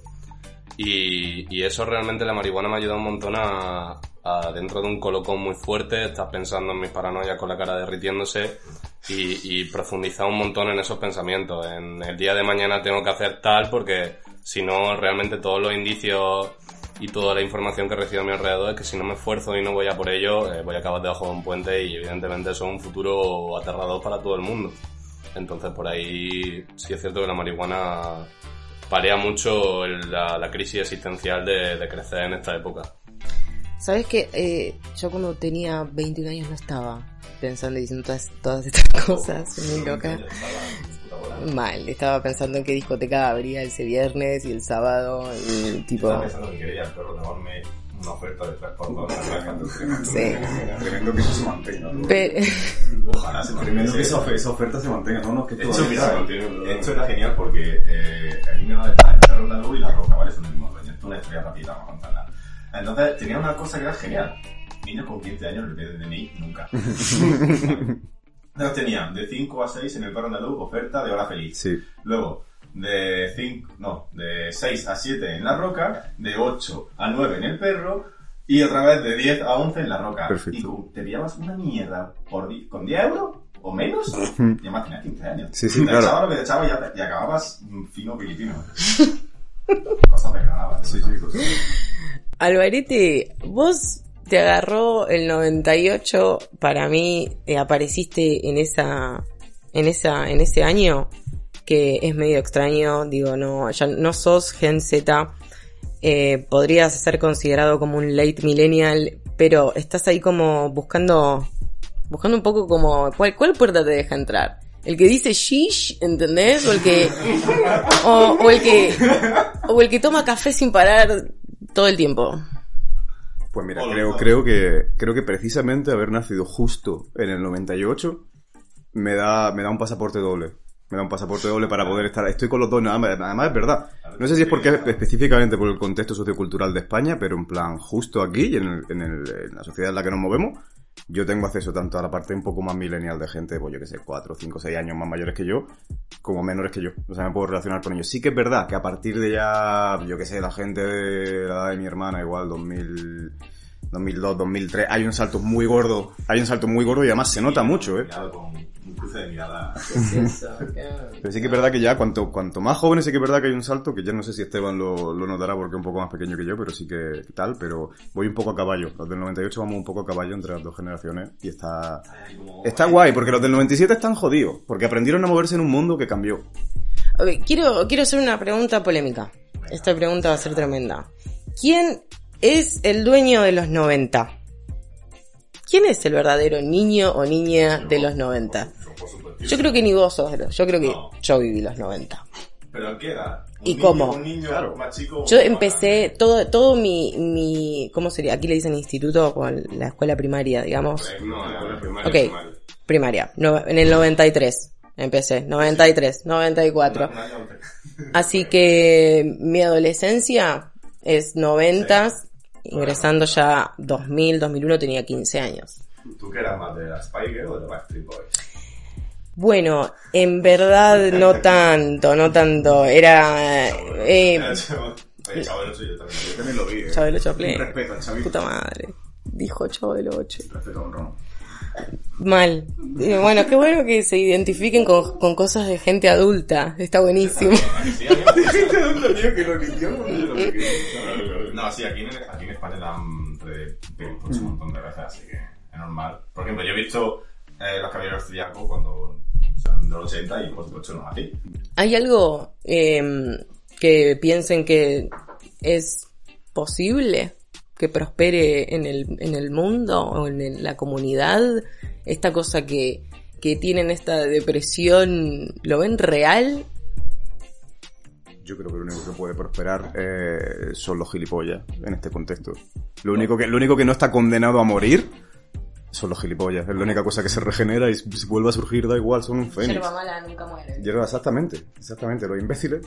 Y, 0.77 1.55
y 1.55 1.63
eso 1.63 1.85
realmente 1.85 2.25
la 2.25 2.33
marihuana 2.33 2.67
me 2.67 2.75
ha 2.75 2.77
ayudado 2.77 2.97
un 2.97 3.05
montón 3.05 3.35
a, 3.37 3.97
a 4.23 4.51
dentro 4.51 4.81
de 4.81 4.87
un 4.87 4.99
colocón 4.99 5.39
muy 5.39 5.53
fuerte, 5.53 6.05
estás 6.05 6.29
pensando 6.29 6.73
en 6.73 6.81
mis 6.81 6.89
paranoias 6.89 7.37
con 7.37 7.47
la 7.47 7.57
cara 7.57 7.77
derritiéndose 7.77 8.59
y, 9.07 9.61
y 9.61 9.65
profundizar 9.65 10.27
un 10.27 10.37
montón 10.37 10.69
en 10.69 10.79
esos 10.79 10.97
pensamientos. 10.97 11.65
En 11.65 12.03
el 12.03 12.17
día 12.17 12.33
de 12.33 12.43
mañana 12.43 12.81
tengo 12.81 13.01
que 13.03 13.11
hacer 13.11 13.39
tal 13.39 13.69
porque 13.69 14.17
si 14.43 14.61
no 14.63 14.95
realmente 14.95 15.37
todos 15.37 15.61
los 15.61 15.73
indicios 15.73 16.51
y 16.99 17.07
toda 17.07 17.35
la 17.35 17.41
información 17.41 17.89
que 17.89 17.95
recibo 17.95 18.21
a 18.21 18.25
mi 18.25 18.31
alrededor 18.31 18.69
es 18.71 18.75
que 18.77 18.83
si 18.83 18.97
no 18.97 19.03
me 19.03 19.13
esfuerzo 19.15 19.55
y 19.55 19.61
no 19.63 19.73
voy 19.73 19.87
a 19.87 19.97
por 19.97 20.09
ello, 20.09 20.53
eh, 20.53 20.61
voy 20.63 20.75
a 20.75 20.79
acabar 20.79 21.01
debajo 21.01 21.25
de 21.25 21.31
un 21.31 21.43
puente 21.43 21.83
y 21.83 21.95
evidentemente 21.95 22.51
eso 22.51 22.65
es 22.65 22.71
un 22.71 22.79
futuro 22.79 23.57
aterrador 23.57 24.01
para 24.01 24.19
todo 24.21 24.35
el 24.35 24.41
mundo. 24.41 24.71
Entonces 25.35 25.71
por 25.71 25.87
ahí 25.87 26.65
sí 26.75 26.93
es 26.93 27.01
cierto 27.01 27.21
que 27.21 27.27
la 27.27 27.33
marihuana 27.33 28.25
parea 28.89 29.17
mucho 29.17 29.83
el- 29.83 30.09
la, 30.09 30.37
la 30.37 30.49
crisis 30.49 30.81
existencial 30.81 31.43
de, 31.45 31.75
de 31.77 31.87
crecer 31.89 32.19
en 32.23 32.33
esta 32.35 32.55
época. 32.55 32.81
¿Sabes 33.79 34.05
que 34.07 34.29
eh, 34.31 34.75
yo 34.97 35.11
cuando 35.11 35.33
tenía 35.35 35.83
21 35.91 36.29
años 36.29 36.49
no 36.49 36.55
estaba 36.55 37.05
pensando 37.41 37.77
y 37.77 37.81
diciendo 37.81 38.05
todas, 38.05 38.31
todas 38.41 38.65
estas 38.67 38.87
cosas 39.05 39.57
muy 39.73 39.85
locas? 39.85 40.21
Mal, 41.53 41.87
estaba 41.89 42.21
pensando 42.23 42.57
en 42.57 42.63
qué 42.63 42.71
discoteca 42.73 43.29
habría 43.29 43.61
ese 43.63 43.83
viernes 43.85 44.45
y 44.45 44.51
el 44.51 44.61
sábado 44.61 45.29
y 45.47 45.81
tipo... 45.81 46.07
Estaba 46.07 46.21
pensando 46.23 46.51
que 46.51 46.57
quería 46.59 46.83
el 46.83 46.91
perro 46.91 47.13
tomarme 47.15 47.61
una 48.01 48.11
oferta 48.11 48.45
de 48.45 48.51
3 48.57 48.71
por 48.77 48.95
2 48.95 49.13
Sí. 50.03 50.35
Tremendo 50.79 51.13
que 51.13 51.21
eso 51.21 51.33
se 51.33 51.45
mantenga. 51.45 51.91
¿no? 51.91 52.07
Pe- 52.07 52.43
Ojalá 53.07 53.43
se 53.43 53.53
Tremendo 53.53 53.93
que 53.93 54.01
esa, 54.01 54.15
mantuviese. 54.17 54.41
esa 54.43 54.49
oferta 54.51 54.79
se 54.81 54.89
mantenga. 54.89 55.21
No, 55.21 55.33
no, 55.33 55.47
es 55.49 55.55
que 55.57 55.63
esto 56.71 56.91
era 56.91 57.07
genial 57.07 57.33
porque 57.35 57.79
eh, 57.87 58.41
a 58.53 58.57
mí 58.57 58.65
me 58.65 58.75
va 58.75 58.85
a 58.85 58.89
el 58.89 59.19
perro 59.19 59.43
andaluz 59.43 59.77
y 59.77 59.79
la 59.79 59.91
roca, 59.91 60.15
¿vale? 60.15 60.31
Son 60.31 60.45
el 60.45 60.51
mismo 60.51 60.69
dueño. 60.71 60.91
Esto 60.91 60.97
es 60.99 61.03
una 61.05 61.17
historia 61.17 61.41
rápida, 61.41 61.71
vamos 61.73 61.87
a 61.87 61.91
contarla. 61.91 62.25
Entonces, 62.73 63.17
tenía 63.17 63.39
una 63.39 63.55
cosa 63.55 63.77
que 63.77 63.83
era 63.85 63.93
genial. 63.93 64.35
Niños 64.85 65.05
con 65.07 65.21
15 65.21 65.47
años 65.47 65.69
no 65.69 65.75
piden 65.75 65.99
DNI 65.99 66.31
nunca. 66.39 66.69
Entonces 68.55 68.75
tenían 68.83 69.13
de 69.13 69.27
5 69.27 69.63
a 69.63 69.67
6 69.67 69.95
en 69.97 70.03
el 70.05 70.13
perro 70.13 70.27
andaluz 70.27 70.55
oferta 70.59 71.03
de 71.03 71.11
hora 71.11 71.25
feliz. 71.25 71.57
Sí. 71.57 71.77
Luego, 72.03 72.45
de 72.73 73.31
5, 73.35 73.73
no, 73.79 74.07
de 74.13 74.51
6 74.51 74.87
a 74.87 74.95
7 74.95 75.35
en 75.35 75.43
la 75.43 75.57
roca, 75.57 76.13
de 76.17 76.35
8 76.37 76.89
a 76.97 77.09
9 77.11 77.37
en 77.37 77.43
el 77.43 77.59
perro, 77.59 78.05
y 78.47 78.61
otra 78.61 78.85
vez 78.85 79.03
de 79.03 79.15
10 79.17 79.41
a 79.41 79.55
11 79.55 79.79
en 79.81 79.89
la 79.89 79.97
roca. 79.97 80.27
Perfecto. 80.27 80.57
Y 80.57 80.61
tú 80.61 80.91
te 80.93 81.01
pillabas 81.03 81.37
una 81.37 81.55
mierda 81.55 82.13
por 82.29 82.47
di- 82.47 82.67
con 82.67 82.85
10 82.85 83.03
euros 83.05 83.37
o 83.61 83.73
menos, 83.73 84.07
y 84.37 84.41
además 84.61 84.83
tenías 84.85 85.03
15 85.03 85.27
años. 85.27 85.49
Sí, 85.51 85.67
sí, 85.67 85.79
te 85.79 85.85
claro. 85.87 85.99
echaba 86.05 86.21
lo 86.23 86.29
que 86.29 86.35
te 86.35 86.41
echaba 86.43 86.65
y, 86.65 86.69
ya 86.69 86.79
te- 86.93 86.97
y 86.97 87.01
acababas 87.01 87.61
fino 87.91 88.17
filipino. 88.17 88.53
Cosas 90.09 90.33
de 90.33 90.39
Granada. 90.39 90.83
Sí, 90.83 91.01
sí, 91.01 91.11
Alvarete, 92.39 93.35
vos 93.45 94.01
te 94.27 94.39
agarró 94.39 95.07
el 95.07 95.27
98, 95.27 96.39
para 96.59 96.89
mí 96.89 97.29
apareciste 97.57 98.47
en 98.49 98.57
esa, 98.57 99.23
en 99.73 99.87
esa, 99.87 100.29
en 100.29 100.41
ese 100.41 100.63
año 100.63 101.09
que 101.65 101.99
es 102.03 102.15
medio 102.15 102.37
extraño, 102.37 103.05
digo, 103.05 103.35
no, 103.35 103.69
ya 103.71 103.87
no 103.87 104.13
sos 104.13 104.51
Gen 104.51 104.79
Z, 104.79 105.33
eh, 106.01 106.45
podrías 106.49 106.93
ser 106.93 107.17
considerado 107.17 107.79
como 107.79 107.97
un 107.97 108.15
late 108.15 108.43
millennial, 108.43 109.19
pero 109.35 109.73
estás 109.75 110.07
ahí 110.07 110.19
como 110.19 110.69
buscando, 110.69 111.47
buscando 112.09 112.37
un 112.37 112.43
poco 112.43 112.67
como, 112.67 113.11
¿cuál, 113.17 113.35
cuál 113.35 113.53
puerta 113.53 113.83
te 113.83 113.91
deja 113.91 114.15
entrar? 114.15 114.59
El 114.83 114.95
que 114.95 115.07
dice 115.07 115.33
shish, 115.33 115.97
¿entendés? 116.01 116.67
O 116.67 116.71
el 116.71 116.81
que, 116.83 117.09
o 118.05 118.51
el 118.51 118.61
que, 118.61 118.95
o 119.67 119.81
el 119.81 119.89
que 119.89 119.99
toma 119.99 120.23
café 120.23 120.53
sin 120.53 120.71
parar 120.71 121.25
todo 121.73 121.87
el 121.87 121.97
tiempo. 121.97 122.39
Pues 123.55 123.65
mira, 123.65 123.81
Hola, 123.83 123.93
creo, 123.93 124.15
creo 124.17 124.43
que 124.43 124.89
creo 124.97 125.13
que 125.15 125.23
precisamente 125.23 125.91
haber 125.91 126.11
nacido 126.11 126.45
justo 126.45 127.05
en 127.15 127.29
el 127.29 127.41
98 127.41 128.27
me 128.93 129.15
da 129.15 129.51
me 129.53 129.63
da 129.63 129.69
un 129.71 129.77
pasaporte 129.79 130.19
doble. 130.19 130.51
Me 130.91 130.97
da 130.97 131.03
un 131.03 131.09
pasaporte 131.09 131.47
doble 131.47 131.67
para 131.67 131.87
poder 131.87 132.05
estar. 132.05 132.27
Estoy 132.27 132.47
con 132.47 132.59
los 132.59 132.69
dos, 132.69 132.79
nada 132.81 132.99
más, 132.99 133.19
además 133.19 133.47
es 133.47 133.53
verdad. 133.55 133.89
No 134.19 134.27
sé 134.27 134.35
si 134.35 134.43
es 134.43 134.47
porque 134.47 134.69
específicamente 134.85 135.57
por 135.57 135.67
el 135.69 135.79
contexto 135.79 136.13
sociocultural 136.13 136.73
de 136.73 136.81
España, 136.81 137.17
pero 137.19 137.35
en 137.35 137.47
plan 137.47 137.77
justo 137.79 138.21
aquí 138.21 138.41
y 138.47 138.57
en, 138.57 138.63
el- 138.67 138.83
en 138.89 139.01
el- 139.01 139.35
en 139.49 139.55
la 139.55 139.63
sociedad 139.63 139.89
en 139.89 139.95
la 139.95 140.03
que 140.03 140.11
nos 140.11 140.19
movemos, 140.19 140.59
yo 141.07 141.25
tengo 141.25 141.47
acceso 141.47 141.71
tanto 141.71 141.99
a 141.99 142.01
la 142.01 142.09
parte 142.09 142.33
un 142.33 142.41
poco 142.41 142.61
más 142.61 142.75
millennial 142.75 143.19
de 143.19 143.27
gente, 143.27 143.59
pues 143.59 143.73
yo 143.73 143.79
que 143.79 143.85
sé, 143.85 143.99
4, 143.99 144.35
5, 144.35 144.59
6 144.59 144.77
años 144.77 144.97
más 144.97 145.07
mayores 145.07 145.35
que 145.35 145.45
yo, 145.45 145.67
como 146.21 146.41
menores 146.43 146.71
que 146.71 146.81
yo. 146.81 146.89
O 147.07 147.13
sea, 147.13 147.25
me 147.25 147.31
puedo 147.31 147.47
relacionar 147.47 147.81
con 147.81 147.93
ellos. 147.93 148.09
Sí 148.09 148.21
que 148.21 148.29
es 148.29 148.35
verdad 148.35 148.67
que 148.67 148.75
a 148.75 148.81
partir 148.81 149.19
de 149.19 149.31
ya, 149.31 149.99
yo 150.07 150.17
que 150.17 150.25
sé, 150.25 150.41
la 150.41 150.51
gente 150.51 150.81
de 150.81 151.47
la 151.47 151.55
edad 151.55 151.69
de 151.71 151.77
mi 151.77 151.85
hermana, 151.85 152.21
igual 152.21 152.49
2000, 152.49 153.33
2002, 153.91 154.37
2003, 154.37 154.87
hay 154.89 155.03
un 155.03 155.13
salto 155.13 155.39
muy 155.39 155.65
gordo, 155.65 156.13
hay 156.27 156.39
un 156.39 156.45
salto 156.45 156.67
muy 156.67 156.83
gordo 156.85 157.03
y 157.03 157.07
además 157.07 157.31
se 157.31 157.41
nota 157.41 157.63
mucho, 157.63 157.99
¿eh? 157.99 158.07
Con 158.31 158.64
cruce 159.05 159.19
de 159.19 159.27
mirada. 159.27 159.73
Pero 161.21 161.31
sí 161.31 161.39
que 161.39 161.45
es 161.45 161.51
verdad 161.51 161.71
que 161.71 161.79
ya, 161.79 161.97
cuanto, 161.97 162.31
cuanto 162.31 162.61
más 162.61 162.77
jóvenes, 162.77 163.05
sí 163.05 163.11
que 163.11 163.17
es 163.17 163.21
verdad 163.21 163.41
que 163.41 163.47
hay 163.47 163.53
un 163.53 163.63
salto, 163.63 163.93
que 163.93 164.03
ya 164.03 164.11
no 164.13 164.23
sé 164.23 164.33
si 164.33 164.41
Esteban 164.41 164.77
lo, 164.77 165.13
lo 165.13 165.27
notará 165.27 165.55
porque 165.55 165.75
es 165.75 165.77
un 165.77 165.83
poco 165.83 165.99
más 165.99 166.09
pequeño 166.09 166.37
que 166.37 166.45
yo, 166.45 166.57
pero 166.57 166.71
sí 166.71 166.87
que 166.87 167.23
tal, 167.33 167.55
pero 167.59 167.91
voy 168.13 168.27
un 168.27 168.33
poco 168.33 168.51
a 168.51 168.55
caballo. 168.55 168.91
Los 168.97 169.09
del 169.09 169.19
98 169.19 169.59
vamos 169.61 169.75
un 169.75 169.83
poco 169.83 170.01
a 170.01 170.05
caballo 170.05 170.33
entre 170.33 170.53
las 170.53 170.63
dos 170.63 170.75
generaciones 170.75 171.31
y 171.41 171.49
está, 171.49 172.01
está 172.63 172.85
guay, 172.85 173.11
porque 173.11 173.31
los 173.31 173.41
del 173.41 173.51
97 173.51 173.93
están 173.93 174.15
jodidos, 174.15 174.57
porque 174.65 174.85
aprendieron 174.85 175.23
a 175.23 175.27
moverse 175.27 175.55
en 175.55 175.61
un 175.61 175.69
mundo 175.69 175.97
que 175.97 176.07
cambió. 176.07 176.43
Ok, 177.19 177.45
quiero, 177.45 177.87
quiero 177.87 178.03
hacer 178.03 178.19
una 178.19 178.37
pregunta 178.39 178.83
polémica. 178.83 179.31
Esta 179.69 179.95
pregunta 179.95 180.29
va 180.29 180.35
a 180.35 180.39
ser 180.39 180.53
tremenda. 180.53 181.09
¿Quién 181.59 182.03
es 182.41 182.79
el 182.83 183.03
dueño 183.03 183.41
de 183.41 183.51
los 183.51 183.69
90? 183.69 184.41
¿Quién 185.67 185.85
es 185.85 186.05
el 186.05 186.13
verdadero 186.13 186.61
niño 186.61 187.11
o 187.11 187.25
niña 187.25 187.79
de 187.79 187.99
los 187.99 188.15
90? 188.15 188.71
Yo 189.39 189.57
creo 189.57 189.71
que 189.73 189.81
ni 189.81 189.93
vos 189.93 190.13
sos 190.15 190.31
de 190.31 190.37
los... 190.37 190.55
Yo 190.55 190.65
creo 190.67 190.79
que 190.79 190.87
No. 190.87 191.11
yo 191.21 191.39
viví 191.39 191.61
los 191.61 191.77
90. 191.77 192.25
¿Pero 192.71 192.89
en 192.91 192.97
qué 192.97 193.11
edad? 193.11 193.45
¿Un 193.61 193.67
¿Y 193.67 193.73
niño, 193.75 193.81
cómo? 193.87 194.11
Un 194.11 194.23
niño 194.23 194.49
más 194.75 194.95
chico. 194.95 195.25
Yo 195.25 195.37
más 195.37 195.45
empecé 195.45 196.13
todo, 196.19 196.45
todo 196.47 196.75
mi, 196.75 197.13
mi, 197.17 197.89
¿cómo 197.93 198.09
sería? 198.09 198.33
Aquí 198.33 198.47
le 198.47 198.55
dicen 198.55 198.73
instituto 198.75 199.33
con 199.33 199.63
la 199.77 199.87
escuela 199.87 200.15
primaria, 200.15 200.61
digamos. 200.63 201.09
No, 201.21 201.45
en 201.45 201.73
la 201.73 201.79
primaria, 201.79 202.07
Ok, 202.09 202.11
primaria. 202.13 202.51
primaria. 202.85 203.31
No, 203.37 203.65
en 203.65 203.77
el 203.79 203.89
93 203.89 204.71
empecé. 204.97 205.41
93, 205.41 206.25
94. 206.25 207.07
grande? 207.09 207.15
Un 207.15 207.21
año 207.23 207.35
antes. 207.49 207.67
Así 208.13 208.45
que 208.45 209.35
mi 209.39 209.61
adolescencia 209.61 210.71
es 211.01 211.35
90, 211.37 212.11
ingresando 212.63 213.23
ya 213.25 213.71
2000, 213.77 214.39
2001 214.39 214.79
tenía 214.79 215.05
15 215.05 215.39
años. 215.39 215.81
¿Tú 216.19 216.29
qué 216.29 216.39
eras 216.39 216.59
más 216.59 216.75
de 216.75 216.85
la 216.87 217.01
Spy 217.01 217.27
Girl 217.29 217.47
o 217.53 217.59
de 217.61 217.67
Backstreet 217.67 218.05
Boys? 218.05 218.19
Bueno, 219.35 219.93
en 220.13 220.41
verdad 220.41 221.11
no 221.11 221.41
tanto, 221.41 222.15
no 222.15 222.31
tanto. 222.31 222.85
Era... 222.85 223.67
eh, 224.07 224.39
del 224.39 224.51
8 224.51 224.95
yo 225.27 225.97
también. 225.97 226.09
Yo 226.29 226.35
también 226.37 226.57
lo 226.57 226.65
vi, 226.65 226.81
eh. 226.81 226.91
Chabelo 226.91 227.19
Chaplin. 227.19 227.57
Respeto 227.59 227.93
al. 228.11 228.23
Puta 228.23 228.41
madre. 228.41 228.93
Dijo 229.25 229.67
Chabelo 229.67 230.11
8. 230.17 230.43
Respeto 230.53 230.79
a 230.79 230.83
un 230.83 230.93
Ron. 230.93 231.15
Mal. 232.19 232.65
Eh, 233.01 233.17
Bueno, 233.21 233.45
qué 233.47 233.55
bueno 233.55 233.83
que 233.85 234.01
se 234.03 234.17
identifiquen 234.17 234.85
con, 234.85 235.19
con 235.19 235.35
cosas 235.35 235.67
de 235.67 235.77
gente 235.79 236.07
adulta. 236.07 236.75
Está 236.77 237.01
buenísimo. 237.01 237.51
Gente 238.51 238.77
adulta, 238.77 239.07
tío, 239.19 239.35
que 239.35 239.43
lo. 239.43 239.55
No, 241.53 241.71
sí, 241.71 241.83
aquí 241.83 242.01
en, 242.01 242.09
aquí 242.29 242.43
en 242.45 242.51
España 242.51 242.77
dan 242.77 243.39
re- 243.39 243.77
películas 243.97 244.37
un 244.37 244.43
montón 244.57 244.73
de 244.73 244.81
veces, 244.81 244.99
así 244.99 245.27
que 245.27 245.35
es 245.35 245.77
normal. 245.79 246.19
Por 246.33 246.43
ejemplo, 246.43 246.65
yo 246.65 246.71
he 246.71 246.75
visto 246.75 247.23
eh, 247.59 247.79
Los 247.81 247.91
Caballeros 247.91 248.21
Austriacos 248.23 248.67
cuando 248.67 249.19
son 249.63 249.81
de 249.81 249.89
los 249.89 250.13
80 250.13 250.43
y 250.43 250.49
por 250.53 250.65
supuesto 250.65 250.93
no 250.95 251.07
así. 251.07 251.31
¿Hay 251.75 251.95
algo 251.95 252.53
eh, 252.63 253.01
que 253.79 254.17
piensen 254.21 254.65
que 254.65 255.09
es 255.61 256.07
posible 256.53 257.35
que 257.77 257.89
prospere 257.89 258.73
en 258.75 258.85
el, 258.85 259.17
en 259.19 259.35
el 259.35 259.51
mundo 259.51 260.01
o 260.03 260.27
en 260.27 260.41
el- 260.41 260.63
la 260.63 260.75
comunidad? 260.77 261.41
Esta 262.05 262.31
cosa 262.31 262.65
que, 262.65 263.03
que 263.41 263.55
tienen 263.55 263.91
esta 263.91 264.17
depresión, 264.21 265.53
¿lo 265.63 265.79
ven 265.79 265.97
real? 265.97 266.63
Yo 268.43 268.55
creo 268.57 268.69
que 268.69 268.77
lo 268.77 268.83
único 268.83 269.03
que 269.05 269.17
puede 269.17 269.33
prosperar 269.33 269.91
eh, 269.95 270.69
son 270.73 270.99
los 270.99 271.11
gilipollas 271.11 271.63
en 271.83 271.95
este 271.95 272.11
contexto. 272.11 272.53
Lo 273.03 273.13
único, 273.13 273.35
que, 273.35 273.47
lo 273.47 273.57
único 273.57 273.75
que 273.75 273.85
no 273.85 273.91
está 273.91 274.11
condenado 274.11 274.59
a 274.59 274.63
morir 274.63 275.09
son 275.95 276.09
los 276.11 276.19
gilipollas. 276.21 276.67
Es 276.67 276.75
la 276.75 276.83
única 276.83 277.03
cosa 277.03 277.23
que 277.23 277.29
se 277.29 277.39
regenera 277.39 277.89
y 277.89 277.95
si 277.95 278.27
vuelve 278.27 278.49
a 278.49 278.51
surgir 278.51 278.87
da 278.87 278.95
igual, 278.97 279.23
son 279.23 279.39
un 279.39 279.51
fénix. 279.51 279.79
mala 279.81 280.21
nunca 280.21 280.45
muere. 280.45 280.81
Hierba, 280.83 281.03
exactamente, 281.03 281.57
exactamente. 281.77 282.27
Los 282.27 282.39
imbéciles. 282.39 282.85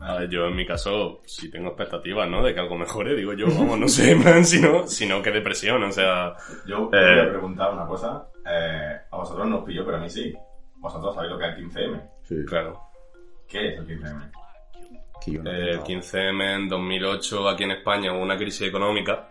A 0.00 0.18
ver, 0.18 0.28
yo 0.28 0.44
en 0.46 0.54
mi 0.56 0.66
caso, 0.66 1.22
si 1.24 1.50
tengo 1.50 1.68
expectativas, 1.68 2.28
¿no? 2.28 2.44
De 2.44 2.52
que 2.52 2.60
algo 2.60 2.76
mejore, 2.76 3.16
digo 3.16 3.32
yo, 3.32 3.46
vamos, 3.48 3.78
no 3.78 3.88
sé, 3.88 4.14
plan, 4.22 4.44
si 4.44 4.60
no, 4.60 4.86
si 4.86 5.06
no, 5.06 5.22
qué 5.22 5.30
depresión, 5.30 5.82
o 5.82 5.90
sea... 5.90 6.34
Yo 6.66 6.90
Eh. 6.92 7.14
voy 7.14 7.18
a 7.26 7.30
preguntar 7.30 7.72
una 7.72 7.86
cosa. 7.86 8.28
Eh, 8.46 8.96
a 9.10 9.16
vosotros 9.16 9.48
no 9.48 9.58
os 9.60 9.64
pilló, 9.64 9.84
pero 9.86 9.96
a 9.96 10.00
mí 10.00 10.10
sí. 10.10 10.34
Vosotros 10.76 11.14
sabéis 11.14 11.32
lo 11.32 11.38
que 11.38 11.46
es 11.48 11.56
el 11.56 11.64
15M. 11.70 12.10
Sí, 12.22 12.34
Claro. 12.46 12.80
¿Qué 13.48 13.68
es 13.72 13.78
el 13.78 13.86
15M? 13.86 14.30
que 15.24 15.32
yo 15.32 15.42
no. 15.42 15.50
Eh, 15.50 15.70
El 15.70 15.80
15M 15.80 16.54
en 16.56 16.68
2008 16.68 17.48
aquí 17.48 17.64
en 17.64 17.70
España 17.70 18.12
hubo 18.12 18.20
una 18.22 18.36
crisis 18.36 18.68
económica 18.68 19.30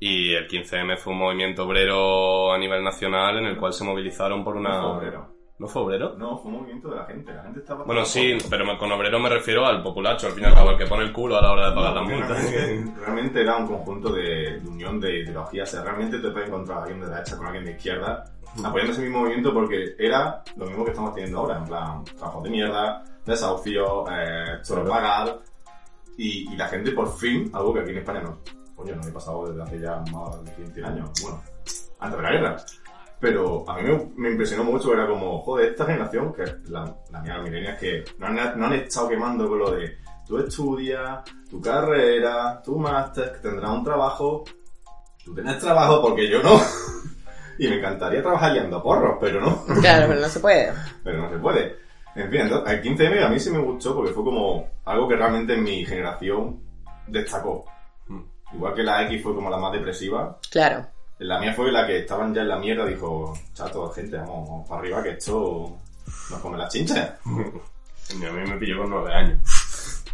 y 0.00 0.32
el 0.34 0.46
15M 0.48 0.96
fue 0.98 1.12
un 1.12 1.18
movimiento 1.20 1.64
obrero 1.64 2.52
a 2.52 2.58
nivel 2.58 2.82
nacional 2.84 3.38
en 3.38 3.46
el 3.46 3.56
cual 3.56 3.72
se 3.72 3.84
movilizaron 3.84 4.44
por 4.44 4.56
una... 4.56 4.70
No 4.80 4.82
fue 4.82 4.98
obrero. 4.98 5.38
¿No 5.58 5.66
fue 5.66 5.82
obrero? 5.82 6.14
No, 6.16 6.38
fue 6.38 6.52
un 6.52 6.58
movimiento 6.58 6.88
de 6.88 6.96
la 6.96 7.04
gente. 7.06 7.34
La 7.34 7.42
gente 7.42 7.58
estaba... 7.58 7.84
Bueno, 7.84 8.04
sí, 8.04 8.38
pero 8.48 8.64
con 8.78 8.92
obrero 8.92 9.18
me 9.18 9.28
refiero 9.28 9.66
al 9.66 9.82
populacho, 9.82 10.28
al 10.28 10.32
fin 10.34 10.44
y 10.44 10.46
al 10.46 10.54
cabo, 10.54 10.70
el 10.70 10.78
que 10.78 10.86
pone 10.86 11.02
el 11.02 11.12
culo 11.12 11.36
a 11.36 11.42
la 11.42 11.50
hora 11.50 11.70
de 11.70 11.74
pagar 11.74 11.94
No, 11.94 12.00
las 12.00 12.08
multas. 12.10 12.50
realmente, 12.52 13.00
realmente 13.04 13.40
era 13.40 13.56
un 13.56 13.66
conjunto 13.66 14.12
de, 14.12 14.60
de 14.60 14.68
unión 14.68 15.00
de 15.00 15.22
ideologías. 15.22 15.68
O 15.68 15.72
sea, 15.72 15.82
realmente 15.84 16.18
te 16.20 16.30
puedes 16.30 16.48
encontrar 16.48 16.78
a 16.78 16.82
alguien 16.82 17.00
de 17.00 17.08
derecha 17.08 17.36
con 17.36 17.46
alguien 17.46 17.64
de 17.64 17.72
izquierda 17.72 18.24
apoyando 18.64 18.92
ese 18.92 19.02
mismo 19.02 19.18
movimiento 19.20 19.52
porque 19.52 19.94
era 19.98 20.42
lo 20.56 20.66
mismo 20.66 20.84
que 20.84 20.90
estamos 20.92 21.12
teniendo 21.14 21.38
ahora. 21.40 21.58
En 21.58 21.64
plan, 21.64 22.04
trabajos 22.04 22.42
de 22.44 22.50
mierda, 22.50 23.02
desahucio, 23.26 24.04
eh, 24.10 24.58
sobrepagar. 24.62 25.40
Y, 26.16 26.52
y 26.52 26.56
la 26.56 26.66
gente 26.68 26.92
por 26.92 27.16
fin, 27.16 27.50
algo 27.52 27.74
que 27.74 27.80
aquí 27.80 27.90
en 27.90 27.98
España 27.98 28.20
no, 28.22 28.38
coño, 28.78 28.94
no 28.94 29.02
había 29.02 29.14
pasado 29.14 29.48
desde 29.48 29.62
hace 29.62 29.80
ya 29.80 30.02
más 30.12 30.44
de 30.44 30.52
15 30.52 30.84
años. 30.84 31.10
Bueno, 31.20 31.42
antes 31.98 32.16
de 32.16 32.22
la 32.22 32.30
guerra. 32.32 32.56
Pero 33.20 33.68
a 33.68 33.76
mí 33.76 33.82
me, 33.82 34.10
me 34.16 34.30
impresionó 34.30 34.62
mucho, 34.62 34.94
era 34.94 35.08
como, 35.08 35.40
joder, 35.40 35.70
esta 35.70 35.84
generación, 35.84 36.32
que 36.32 36.44
es 36.44 36.68
la, 36.70 36.96
la 37.10 37.20
mía, 37.20 37.36
la 37.36 37.42
milenia, 37.42 37.72
es 37.72 37.80
que 37.80 38.04
no 38.18 38.26
han, 38.28 38.58
no 38.58 38.66
han 38.66 38.72
estado 38.74 39.08
quemando 39.08 39.48
con 39.48 39.58
lo 39.58 39.72
de 39.72 39.98
tú 40.24 40.38
estudias, 40.38 41.24
tu 41.50 41.60
carrera, 41.60 42.62
tu 42.62 42.78
máster, 42.78 43.32
que 43.32 43.38
tendrás 43.38 43.70
un 43.72 43.82
trabajo, 43.82 44.44
tú 45.24 45.34
tienes 45.34 45.58
trabajo 45.58 46.00
porque 46.00 46.28
yo 46.28 46.40
no. 46.40 46.60
y 47.58 47.66
me 47.66 47.78
encantaría 47.78 48.22
trabajar 48.22 48.52
yendo 48.52 48.76
a 48.76 48.82
porros, 48.82 49.16
pero 49.20 49.40
no. 49.40 49.64
Claro, 49.80 50.06
pero 50.06 50.20
no 50.20 50.28
se 50.28 50.38
puede. 50.38 50.72
pero 51.02 51.18
no 51.18 51.30
se 51.30 51.38
puede. 51.38 51.76
En 52.14 52.30
fin, 52.30 52.40
entonces, 52.42 52.72
el 52.72 52.82
15M 52.82 53.24
a 53.24 53.28
mí 53.28 53.40
sí 53.40 53.50
me 53.50 53.58
gustó 53.58 53.94
porque 53.94 54.12
fue 54.12 54.24
como 54.24 54.68
algo 54.84 55.08
que 55.08 55.16
realmente 55.16 55.54
en 55.54 55.64
mi 55.64 55.84
generación 55.84 56.60
destacó. 57.08 57.64
Igual 58.54 58.74
que 58.74 58.82
la 58.82 59.02
X 59.04 59.22
fue 59.22 59.34
como 59.34 59.50
la 59.50 59.58
más 59.58 59.72
depresiva, 59.72 60.38
Claro. 60.50 60.86
la 61.18 61.38
mía 61.38 61.52
fue 61.52 61.70
la 61.72 61.86
que 61.86 61.98
estaban 61.98 62.34
ya 62.34 62.42
en 62.42 62.48
la 62.48 62.58
mierda, 62.58 62.86
dijo, 62.86 63.34
chato, 63.54 63.90
gente, 63.90 64.16
vamos, 64.16 64.48
vamos 64.48 64.68
para 64.68 64.80
arriba 64.80 65.02
que 65.02 65.10
esto 65.10 65.76
nos 66.30 66.40
come 66.40 66.58
las 66.58 66.72
chinchas. 66.72 67.14
Y 68.18 68.24
a 68.24 68.32
mí 68.32 68.40
me 68.50 68.56
pilló 68.56 68.78
con 68.78 68.88
nueve 68.88 69.12
años. 69.12 69.38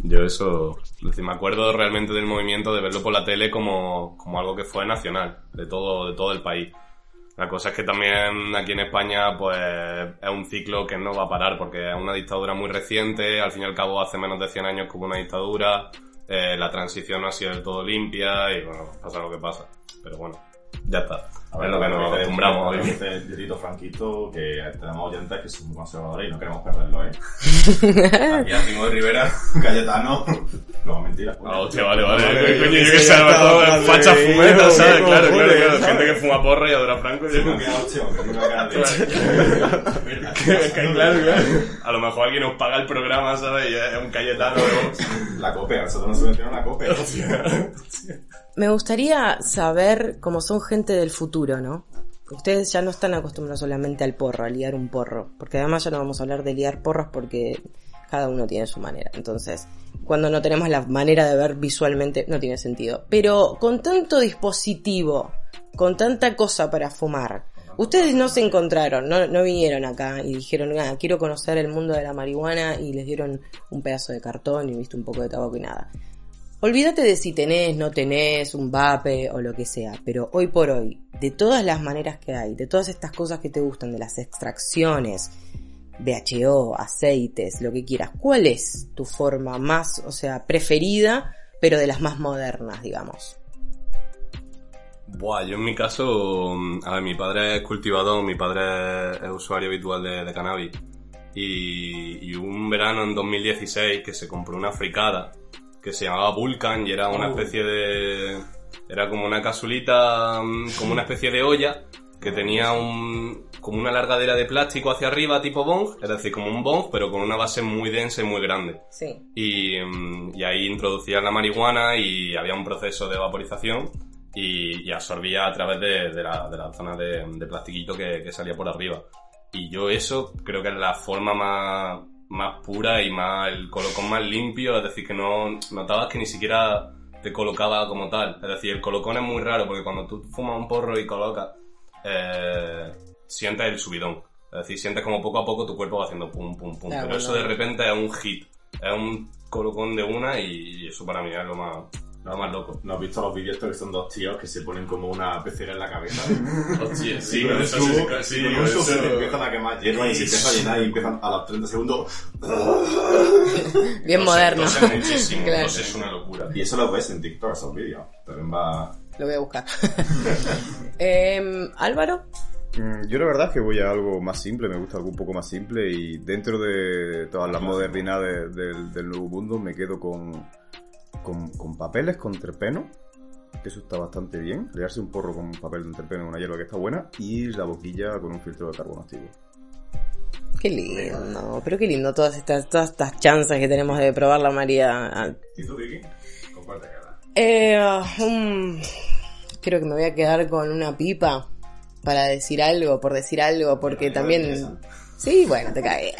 Yo 0.03 0.21
eso, 0.25 0.77
es 0.97 1.01
decir, 1.01 1.23
me 1.23 1.31
acuerdo 1.31 1.71
realmente 1.71 2.11
del 2.11 2.25
movimiento 2.25 2.75
de 2.75 2.81
verlo 2.81 3.01
por 3.01 3.13
la 3.13 3.23
tele 3.23 3.49
como, 3.49 4.17
como 4.17 4.37
algo 4.37 4.53
que 4.53 4.65
fue 4.65 4.85
nacional, 4.85 5.37
de 5.53 5.65
todo, 5.65 6.09
de 6.09 6.13
todo 6.17 6.33
el 6.33 6.41
país. 6.41 6.73
La 7.37 7.47
cosa 7.47 7.69
es 7.69 7.75
que 7.75 7.83
también 7.83 8.53
aquí 8.53 8.73
en 8.73 8.81
España, 8.81 9.37
pues, 9.37 9.57
es 10.21 10.29
un 10.29 10.43
ciclo 10.43 10.85
que 10.85 10.97
no 10.97 11.13
va 11.13 11.23
a 11.23 11.29
parar 11.29 11.57
porque 11.57 11.89
es 11.89 11.95
una 11.95 12.11
dictadura 12.13 12.53
muy 12.53 12.69
reciente, 12.69 13.39
al 13.39 13.53
fin 13.53 13.61
y 13.61 13.65
al 13.65 13.73
cabo 13.75 14.01
hace 14.01 14.17
menos 14.17 14.41
de 14.41 14.49
100 14.49 14.65
años 14.65 14.91
que 14.91 14.97
hubo 14.97 15.05
una 15.05 15.17
dictadura, 15.17 15.89
eh, 16.27 16.55
la 16.57 16.69
transición 16.69 17.21
no 17.21 17.27
ha 17.27 17.31
sido 17.31 17.51
del 17.51 17.63
todo 17.63 17.83
limpia 17.83 18.51
y 18.51 18.63
bueno, 18.65 18.91
pasa 19.01 19.19
lo 19.19 19.29
que 19.29 19.37
pasa. 19.37 19.67
Pero 20.03 20.17
bueno, 20.17 20.39
ya 20.87 20.99
está. 20.99 21.29
A 21.55 21.57
ver 21.61 21.69
lo 21.69 21.79
que 21.79 21.87
nos 21.87 22.13
acostumbramos 22.13 22.67
a 22.67 22.77
vivir. 22.77 22.93
Este 22.93 23.19
Diosito 23.21 23.57
Franquito, 23.57 24.31
que 24.33 24.61
tenemos 24.79 25.13
oyentes 25.13 25.39
que 25.41 25.49
son 25.49 25.67
muy 25.67 25.75
conservadores 25.77 26.27
y 26.27 26.31
no 26.31 26.39
queremos 26.39 26.61
perderlo, 26.63 27.05
¿eh? 27.05 27.11
Aquí 28.41 28.51
a 28.51 28.65
Timo 28.65 28.85
de 28.85 28.91
Rivera, 28.91 29.31
Cayetano. 29.61 30.25
No, 30.85 31.01
mentira. 31.01 31.35
Ah, 31.45 31.59
hostia, 31.61 31.83
vale, 31.83 32.03
vale. 32.03 32.23
Coño, 32.23 32.71
yo 32.71 32.77
yo 32.83 32.91
que 32.91 32.99
sé, 32.99 33.13
en 33.15 33.83
facha 33.83 34.13
fumeta, 34.15 34.69
¿sabes? 34.69 35.01
Claro, 35.01 35.27
claro, 35.29 35.53
claro. 35.55 35.79
Gente 35.85 36.05
que 36.05 36.13
fuma 36.15 36.43
porro 36.43 36.67
y 36.69 36.73
adora 36.73 36.97
Franco. 36.97 37.25
Sí, 37.29 37.37
me 37.43 37.57
queda 37.57 37.73
ocho, 37.83 38.09
que 38.15 38.23
tengo 38.23 38.47
ganas 38.47 38.69
de- 38.99 39.07
Que- 40.33 40.71
Claro, 40.93 41.19
claro. 41.21 41.41
A 41.85 41.91
lo 41.91 41.99
mejor 41.99 42.25
alguien 42.25 42.43
nos 42.43 42.53
paga 42.57 42.77
el 42.77 42.85
programa, 42.85 43.35
¿sabes? 43.37 43.69
Y 43.71 43.73
es 43.75 44.03
un 44.03 44.11
Cayetano. 44.11 44.55
La 45.39 45.53
copia, 45.53 45.83
nosotros 45.83 46.09
nos 46.09 46.19
subvencionamos 46.19 46.57
la 46.59 46.63
copia. 46.63 46.89
Me 48.57 48.69
gustaría 48.69 49.37
saber 49.41 50.17
cómo 50.21 50.39
son 50.39 50.61
gente 50.61 50.93
del 50.93 51.09
futuro, 51.09 51.44
Ustedes 52.31 52.71
ya 52.71 52.81
no 52.81 52.89
están 52.89 53.13
acostumbrados 53.13 53.59
solamente 53.59 54.03
al 54.03 54.15
porro, 54.15 54.45
a 54.45 54.49
liar 54.49 54.73
un 54.75 54.89
porro. 54.89 55.31
Porque 55.37 55.59
además 55.59 55.83
ya 55.83 55.91
no 55.91 55.99
vamos 55.99 56.19
a 56.19 56.23
hablar 56.23 56.43
de 56.43 56.53
liar 56.53 56.81
porros 56.81 57.07
porque 57.11 57.61
cada 58.09 58.29
uno 58.29 58.47
tiene 58.47 58.67
su 58.67 58.79
manera. 58.79 59.11
Entonces, 59.13 59.67
cuando 60.03 60.29
no 60.29 60.41
tenemos 60.41 60.69
la 60.69 60.81
manera 60.81 61.25
de 61.27 61.35
ver 61.35 61.55
visualmente, 61.55 62.25
no 62.27 62.39
tiene 62.39 62.57
sentido. 62.57 63.05
Pero 63.09 63.57
con 63.59 63.81
tanto 63.81 64.19
dispositivo, 64.19 65.31
con 65.75 65.97
tanta 65.97 66.35
cosa 66.35 66.69
para 66.69 66.89
fumar, 66.89 67.45
ustedes 67.77 68.13
no 68.15 68.29
se 68.29 68.41
encontraron, 68.41 69.09
no, 69.09 69.43
vinieron 69.43 69.85
acá 69.85 70.21
y 70.23 70.35
dijeron, 70.35 70.77
ah, 70.79 70.95
quiero 70.99 71.17
conocer 71.17 71.57
el 71.57 71.67
mundo 71.67 71.93
de 71.93 72.03
la 72.03 72.13
marihuana 72.13 72.79
y 72.79 72.93
les 72.93 73.05
dieron 73.05 73.41
un 73.69 73.81
pedazo 73.81 74.13
de 74.13 74.21
cartón 74.21 74.69
y 74.69 74.75
viste 74.75 74.95
un 74.95 75.03
poco 75.03 75.21
de 75.21 75.29
tabaco 75.29 75.57
y 75.57 75.61
nada. 75.61 75.91
Olvídate 76.61 77.01
de 77.01 77.17
si 77.17 77.33
tenés, 77.33 77.75
no 77.75 77.91
tenés, 77.91 78.55
un 78.55 78.71
vape 78.71 79.29
o 79.29 79.41
lo 79.41 79.53
que 79.53 79.65
sea, 79.65 79.93
pero 80.05 80.29
hoy 80.31 80.47
por 80.47 80.69
hoy, 80.69 81.01
de 81.19 81.31
todas 81.31 81.63
las 81.65 81.81
maneras 81.81 82.17
que 82.17 82.33
hay, 82.33 82.55
de 82.55 82.65
todas 82.65 82.87
estas 82.87 83.11
cosas 83.11 83.39
que 83.39 83.49
te 83.49 83.59
gustan, 83.59 83.91
de 83.91 83.99
las 83.99 84.17
extracciones, 84.17 85.31
BHO, 85.99 86.79
aceites, 86.79 87.61
lo 87.61 87.73
que 87.73 87.83
quieras, 87.83 88.11
¿cuál 88.17 88.47
es 88.47 88.89
tu 88.95 89.03
forma 89.03 89.59
más, 89.59 90.01
o 90.07 90.13
sea, 90.13 90.45
preferida, 90.47 91.35
pero 91.59 91.77
de 91.77 91.87
las 91.87 91.99
más 91.99 92.19
modernas, 92.19 92.81
digamos? 92.81 93.37
Buah, 95.07 95.43
yo 95.43 95.55
en 95.55 95.63
mi 95.63 95.75
caso, 95.75 96.53
a 96.85 96.93
ver, 96.95 97.03
mi 97.03 97.15
padre 97.15 97.57
es 97.57 97.61
cultivador, 97.63 98.23
mi 98.23 98.35
padre 98.35 99.17
es 99.17 99.29
usuario 99.29 99.67
habitual 99.67 100.01
de, 100.01 100.23
de 100.23 100.33
cannabis. 100.33 100.71
Y, 101.35 102.31
y 102.31 102.35
un 102.35 102.69
verano 102.69 103.03
en 103.03 103.13
2016 103.13 104.01
que 104.03 104.13
se 104.13 104.25
compró 104.25 104.55
una 104.55 104.71
fricada 104.71 105.33
que 105.85 105.93
se 105.93 106.05
llamaba 106.05 106.31
Vulcan 106.31 106.87
y 106.87 106.91
era 106.91 107.09
una 107.09 107.29
especie 107.29 107.63
de... 107.63 108.41
Era 108.89 109.07
como 109.07 109.27
una 109.27 109.39
casulita, 109.39 110.41
mm, 110.41 110.71
como 110.79 110.93
una 110.93 111.03
especie 111.03 111.29
de 111.29 111.43
olla 111.43 111.85
que 112.19 112.31
tenía 112.31 112.71
un, 112.71 113.51
como 113.61 113.77
una 113.77 113.91
largadera 113.91 114.35
de 114.35 114.45
plástico 114.45 114.89
hacia 114.89 115.09
arriba 115.09 115.43
tipo 115.43 115.63
bong, 115.63 115.97
es 116.01 116.09
decir, 116.09 116.31
como 116.31 116.47
un 116.47 116.63
bong, 116.63 116.87
pero 116.91 117.11
con 117.11 117.21
una 117.21 117.35
base 117.35 117.61
muy 117.61 117.91
densa 117.91 118.23
y 118.23 118.25
muy 118.25 118.41
grande. 118.41 118.81
Sí. 118.89 119.15
Y, 119.35 119.79
mm, 119.79 120.31
y 120.33 120.43
ahí 120.43 120.65
introducían 120.65 121.23
la 121.23 121.29
marihuana 121.29 121.95
y 121.95 122.35
había 122.35 122.55
un 122.55 122.63
proceso 122.63 123.07
de 123.07 123.19
vaporización 123.19 123.91
y, 124.33 124.89
y 124.89 124.91
absorbía 124.91 125.45
a 125.45 125.53
través 125.53 125.79
de, 125.79 126.09
de 126.09 126.23
la, 126.23 126.49
de 126.49 126.57
la 126.57 126.73
zona 126.73 126.97
de, 126.97 127.25
de 127.27 127.45
plastiquito 127.45 127.95
que, 127.95 128.23
que 128.23 128.31
salía 128.31 128.55
por 128.55 128.67
arriba. 128.67 129.03
Y 129.53 129.69
yo 129.69 129.87
eso 129.87 130.33
creo 130.43 130.63
que 130.63 130.69
es 130.69 130.75
la 130.75 130.95
forma 130.95 131.35
más, 131.35 132.01
más 132.29 132.63
pura 132.65 133.01
y 133.01 133.11
más, 133.11 133.49
el 133.49 133.69
colocón 133.69 134.09
más 134.09 134.21
limpio, 134.21 134.77
es 134.77 134.83
decir, 134.83 135.07
que 135.07 135.13
no 135.13 135.59
notabas 135.71 136.07
que 136.07 136.17
ni 136.17 136.25
siquiera 136.25 136.91
te 137.21 137.31
colocaba 137.31 137.87
como 137.87 138.09
tal. 138.09 138.39
Es 138.41 138.49
decir, 138.49 138.75
el 138.75 138.81
colocón 138.81 139.17
es 139.17 139.23
muy 139.23 139.41
raro 139.41 139.65
porque 139.67 139.83
cuando 139.83 140.05
tú 140.05 140.23
fumas 140.23 140.57
un 140.57 140.67
porro 140.67 140.99
y 140.99 141.05
colocas, 141.05 141.49
eh, 142.03 142.91
sientes 143.27 143.65
el 143.65 143.79
subidón. 143.79 144.23
Es 144.51 144.59
decir, 144.59 144.79
sientes 144.79 145.03
como 145.03 145.21
poco 145.21 145.39
a 145.39 145.45
poco 145.45 145.65
tu 145.65 145.75
cuerpo 145.75 145.97
va 145.97 146.05
haciendo 146.05 146.31
pum, 146.31 146.55
pum, 146.55 146.77
pum. 146.79 146.89
Pero 146.89 147.17
eso 147.17 147.33
de 147.33 147.43
repente 147.43 147.85
es 147.85 147.93
un 147.93 148.11
hit. 148.13 148.45
Es 148.81 148.93
un 148.93 149.29
colocón 149.49 149.95
de 149.95 150.03
una 150.03 150.39
y 150.39 150.87
eso 150.87 151.05
para 151.05 151.21
mí 151.21 151.31
es 151.31 151.45
lo 151.45 151.55
más, 151.55 151.77
lo 152.31 152.37
más 152.37 152.51
loco. 152.51 152.79
¿No 152.83 152.95
has 152.95 152.99
visto 152.99 153.21
los 153.21 153.33
vídeos 153.35 153.55
estos 153.55 153.69
que 153.69 153.75
son 153.75 153.91
dos 153.91 154.13
tíos 154.13 154.37
que 154.37 154.47
se 154.47 154.61
ponen 154.61 154.85
como 154.85 155.09
una 155.09 155.43
pecera 155.43 155.73
en 155.73 155.79
la 155.79 155.89
cabeza? 155.89 156.21
Hostia, 156.83 157.21
sí, 157.21 157.43
con 157.47 157.61
eso 157.61 157.77
tubo, 157.77 157.87
sí, 158.23 158.35
sí, 158.35 158.43
con 158.55 158.65
eso- 158.65 158.81
se 158.83 159.13
empiezan 159.13 159.41
a 159.43 159.51
quemar 159.51 159.79
hierba 159.81 160.07
y 160.07 160.15
se 160.15 160.23
empieza 160.23 160.49
a 160.49 160.53
llenar 160.53 160.81
y 160.81 160.85
empiezan 160.85 161.19
a 161.21 161.29
los 161.29 161.45
30 161.45 161.67
segundos. 161.67 162.11
Bien 164.05 164.23
moderno. 164.23 164.63
muchísimo, 164.93 165.43
Claro. 165.45 165.67
es 165.67 165.95
una 165.95 166.11
locura. 166.11 166.49
Y 166.53 166.61
eso 166.61 166.77
lo 166.77 166.91
ves 166.91 167.09
en 167.09 167.21
TikTok, 167.21 167.51
esos 167.53 167.73
vídeos. 167.75 168.03
También 168.25 168.51
va... 168.53 168.91
Lo 169.17 169.25
voy 169.25 169.35
a 169.35 169.39
buscar. 169.39 169.65
Em, 170.97 171.69
Álvaro, 171.77 172.23
Mm, 172.77 173.07
Yo 173.07 173.19
la 173.19 173.25
verdad 173.25 173.47
es 173.47 173.53
que 173.53 173.61
voy 173.61 173.79
a 173.79 173.89
algo 173.89 174.19
más 174.19 174.41
simple, 174.41 174.67
me 174.67 174.77
gusta 174.77 174.97
algo 174.97 175.07
un 175.07 175.15
poco 175.15 175.31
más 175.31 175.47
simple 175.47 175.89
y 175.89 176.17
dentro 176.17 176.59
de 176.59 177.27
todas 177.27 177.49
las 177.49 177.61
modernidades 177.61 178.53
del, 178.53 178.91
del 178.91 179.07
nuevo 179.07 179.29
mundo 179.29 179.57
me 179.57 179.73
quedo 179.73 179.97
con, 179.97 180.45
con, 181.25 181.49
con 181.57 181.77
papeles, 181.77 182.15
con 182.15 182.31
terpeno, 182.39 182.89
que 183.61 183.69
eso 183.69 183.79
está 183.79 183.97
bastante 183.97 184.39
bien, 184.39 184.69
leerse 184.73 184.99
un 184.99 185.11
porro 185.11 185.33
con 185.33 185.51
papel 185.51 185.91
de 185.91 185.97
terpeno 185.97 186.23
es 186.23 186.29
una 186.29 186.39
hierba 186.39 186.55
que 186.57 186.63
está 186.63 186.77
buena 186.77 187.09
y 187.19 187.47
la 187.47 187.65
boquilla 187.65 188.19
con 188.19 188.31
un 188.31 188.39
filtro 188.39 188.71
de 188.71 188.77
carbono 188.77 189.01
activo. 189.01 189.23
qué 190.61 190.69
lindo, 190.69 191.61
pero 191.63 191.77
qué 191.77 191.87
lindo 191.87 192.13
todas 192.13 192.37
estas, 192.37 192.69
todas 192.69 192.91
estas 192.91 193.19
chances 193.19 193.59
que 193.59 193.67
tenemos 193.67 193.97
de 193.97 194.13
probarla, 194.13 194.51
María. 194.51 195.35
¿Y 195.57 195.65
tú, 195.65 195.75
Vicky? 195.75 196.01
Comparte 196.53 196.87
cada. 196.87 197.19
Eh, 197.33 197.77
um, 198.23 198.79
creo 199.61 199.79
que 199.79 199.85
me 199.85 199.95
voy 199.95 200.03
a 200.03 200.15
quedar 200.15 200.47
con 200.47 200.71
una 200.71 200.95
pipa 200.95 201.49
para 202.03 202.25
decir 202.25 202.61
algo, 202.61 202.99
por 203.01 203.13
decir 203.13 203.41
algo, 203.41 203.79
porque 203.79 204.11
también... 204.11 204.79
Sí, 205.17 205.45
bueno, 205.47 205.73
te 205.73 205.81
cagué. 205.81 206.13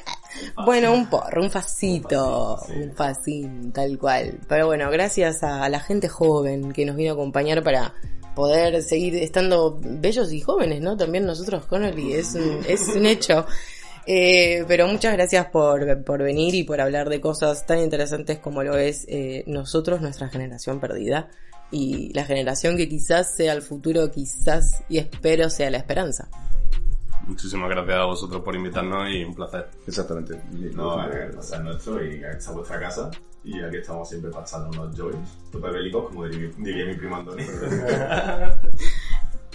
Bueno, 0.65 0.93
un 0.93 1.09
porro, 1.09 1.41
un 1.41 1.51
facito, 1.51 2.59
un 2.75 2.93
facín, 2.93 3.71
tal 3.71 3.97
cual. 3.97 4.39
Pero 4.47 4.67
bueno, 4.67 4.89
gracias 4.89 5.43
a 5.43 5.67
la 5.69 5.79
gente 5.79 6.07
joven 6.07 6.71
que 6.71 6.85
nos 6.85 6.95
vino 6.95 7.11
a 7.11 7.13
acompañar 7.13 7.63
para 7.63 7.93
poder 8.35 8.81
seguir 8.83 9.15
estando 9.15 9.79
bellos 9.81 10.31
y 10.31 10.41
jóvenes, 10.41 10.81
¿no? 10.81 10.97
También 10.97 11.25
nosotros, 11.25 11.65
Connolly, 11.65 12.13
es 12.13 12.35
un, 12.35 12.61
es 12.67 12.87
un 12.89 13.05
hecho. 13.05 13.45
Eh, 14.07 14.63
pero 14.67 14.87
muchas 14.87 15.13
gracias 15.13 15.47
por, 15.47 16.03
por 16.03 16.21
venir 16.21 16.53
y 16.53 16.63
por 16.63 16.79
hablar 16.79 17.09
de 17.09 17.19
cosas 17.19 17.65
tan 17.65 17.79
interesantes 17.79 18.37
como 18.37 18.61
lo 18.61 18.77
es 18.77 19.05
eh, 19.07 19.43
nosotros, 19.47 20.01
nuestra 20.01 20.29
generación 20.29 20.79
perdida, 20.79 21.29
y 21.71 22.13
la 22.13 22.25
generación 22.25 22.77
que 22.77 22.87
quizás 22.87 23.35
sea 23.35 23.53
el 23.53 23.61
futuro, 23.61 24.11
quizás 24.11 24.83
y 24.89 24.99
espero 24.99 25.49
sea 25.49 25.71
la 25.71 25.77
esperanza. 25.77 26.29
Muchísimas 27.27 27.69
gracias 27.69 27.97
a 27.97 28.05
vosotros 28.05 28.41
por 28.43 28.55
invitarnos 28.55 29.09
y 29.09 29.23
un 29.23 29.33
placer. 29.33 29.67
Exactamente. 29.87 30.39
No, 30.73 31.03
el 31.05 31.31
placer 31.31 31.61
nuestro 31.61 32.05
y 32.05 32.15
esta 32.15 32.29
es 32.29 32.53
vuestra 32.53 32.79
casa. 32.79 33.11
Y 33.43 33.61
aquí 33.61 33.77
estamos 33.77 34.09
siempre 34.09 34.31
echarnos 34.31 34.75
unos 34.75 34.97
joints 34.97 35.29
super 35.51 35.71
bélicos, 35.71 36.07
como 36.07 36.27
diría, 36.27 36.49
diría 36.57 36.85
mi 36.85 36.95
primo 36.95 37.15
Antonio. 37.17 37.45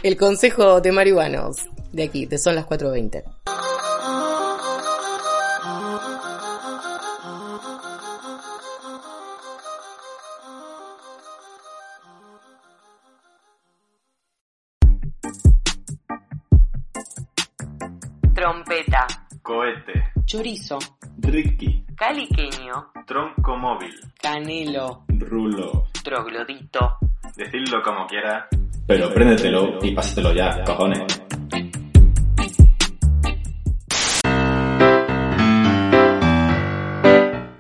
El 0.02 0.16
consejo 0.16 0.80
de 0.80 0.92
marihuanos 0.92 1.68
de 1.92 2.04
aquí, 2.04 2.24
de 2.24 2.38
son 2.38 2.54
las 2.54 2.66
4.20. 2.66 3.39
Trompeta, 18.50 19.06
Cohete. 19.42 20.10
chorizo, 20.26 20.76
Ricky, 21.18 21.86
caliqueño, 21.94 22.90
Tronco 23.06 23.56
móvil. 23.56 23.94
canelo, 24.20 25.04
Rulo. 25.06 25.86
troglodito. 26.02 26.96
Decidlo 27.36 27.80
como 27.80 28.08
quiera. 28.08 28.48
Pero 28.88 29.14
préndetelo 29.14 29.78
y 29.80 29.94
pásatelo 29.94 30.32
ya, 30.32 30.64
cojones. 30.64 31.22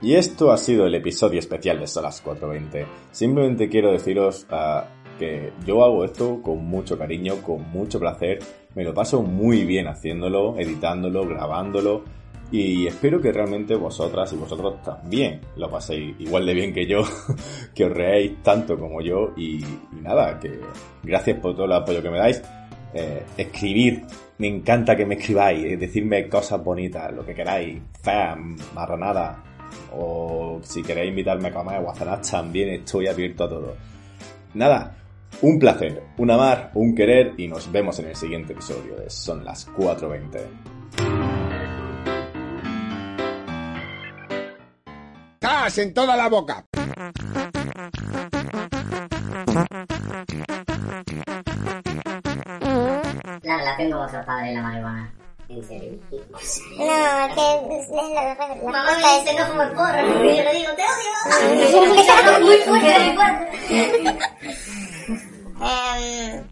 Y 0.02 0.14
esto 0.16 0.50
ha 0.50 0.56
sido 0.56 0.86
el 0.86 0.94
episodio 0.96 1.38
especial 1.38 1.78
de 1.78 1.86
Solas 1.86 2.20
420. 2.20 2.84
Simplemente 3.12 3.68
quiero 3.68 3.92
deciros 3.92 4.44
ah, 4.50 4.88
que 5.20 5.52
yo 5.64 5.84
hago 5.84 6.04
esto 6.04 6.42
con 6.42 6.64
mucho 6.64 6.98
cariño, 6.98 7.36
con 7.42 7.70
mucho 7.70 8.00
placer. 8.00 8.40
Me 8.74 8.84
lo 8.84 8.94
paso 8.94 9.22
muy 9.22 9.64
bien 9.64 9.88
haciéndolo, 9.88 10.58
editándolo, 10.58 11.26
grabándolo. 11.26 12.04
Y 12.52 12.86
espero 12.86 13.20
que 13.20 13.30
realmente 13.30 13.76
vosotras 13.76 14.32
y 14.32 14.36
vosotros 14.36 14.82
también 14.82 15.40
lo 15.56 15.70
paséis 15.70 16.16
igual 16.18 16.46
de 16.46 16.54
bien 16.54 16.72
que 16.72 16.84
yo, 16.84 17.02
que 17.74 17.84
os 17.84 17.92
reáis 17.92 18.42
tanto 18.42 18.78
como 18.78 19.00
yo. 19.00 19.32
Y, 19.36 19.64
y 19.64 20.00
nada, 20.02 20.38
que 20.38 20.60
gracias 21.02 21.38
por 21.38 21.54
todo 21.54 21.66
el 21.66 21.72
apoyo 21.72 22.02
que 22.02 22.10
me 22.10 22.18
dais. 22.18 22.42
Eh, 22.92 23.22
escribir, 23.36 24.02
me 24.38 24.48
encanta 24.48 24.96
que 24.96 25.06
me 25.06 25.14
escribáis, 25.14 25.64
eh, 25.64 25.76
decirme 25.76 26.28
cosas 26.28 26.62
bonitas, 26.62 27.12
lo 27.12 27.24
que 27.24 27.34
queráis, 27.34 27.80
feas, 28.02 28.36
marranadas, 28.74 29.36
o 29.92 30.58
si 30.62 30.82
queréis 30.82 31.10
invitarme 31.10 31.48
a 31.48 31.52
comer 31.52 31.80
o 31.84 31.90
a 31.90 31.94
cenar 31.94 32.20
también 32.20 32.70
estoy 32.70 33.06
abierto 33.06 33.44
a 33.44 33.48
todo. 33.48 33.76
Nada, 34.54 34.96
un 35.42 35.58
placer, 35.58 36.02
un 36.18 36.30
amar, 36.30 36.70
un 36.74 36.94
querer 36.94 37.32
y 37.38 37.48
nos 37.48 37.70
vemos 37.72 37.98
en 37.98 38.06
el 38.08 38.16
siguiente 38.16 38.52
episodio 38.52 38.96
de 38.96 39.08
Son 39.08 39.44
las 39.44 39.66
4.20. 39.68 40.46
¡Cas 45.38 45.78
en 45.78 45.94
toda 45.94 46.16
la 46.16 46.28
boca! 46.28 46.64
La 53.42 53.56
relación 53.56 53.90
con 53.90 54.00
vuestro 54.00 54.24
padre 54.26 54.52
y 54.52 54.54
la 54.54 54.62
marihuana. 54.62 55.14
¿En 55.48 55.64
serio? 55.64 55.98
No, 56.12 56.18
que 57.34 57.80
es 57.80 57.88
la, 57.88 58.22
la, 58.24 58.54
Mamá 58.62 58.84
me 58.98 59.20
dice 59.20 59.34
no 59.36 59.48
como 59.48 59.62
el 59.62 59.72
porro, 59.72 60.00
y 60.00 60.36
yo 60.36 60.44
le 60.44 60.52
digo, 60.54 60.70
te 60.76 60.82
odio. 60.82 61.10
muy 62.44 62.58
fuerte, 62.58 63.00
muy 63.00 63.16
fuerte. 63.16 64.18
Um, 65.60 66.44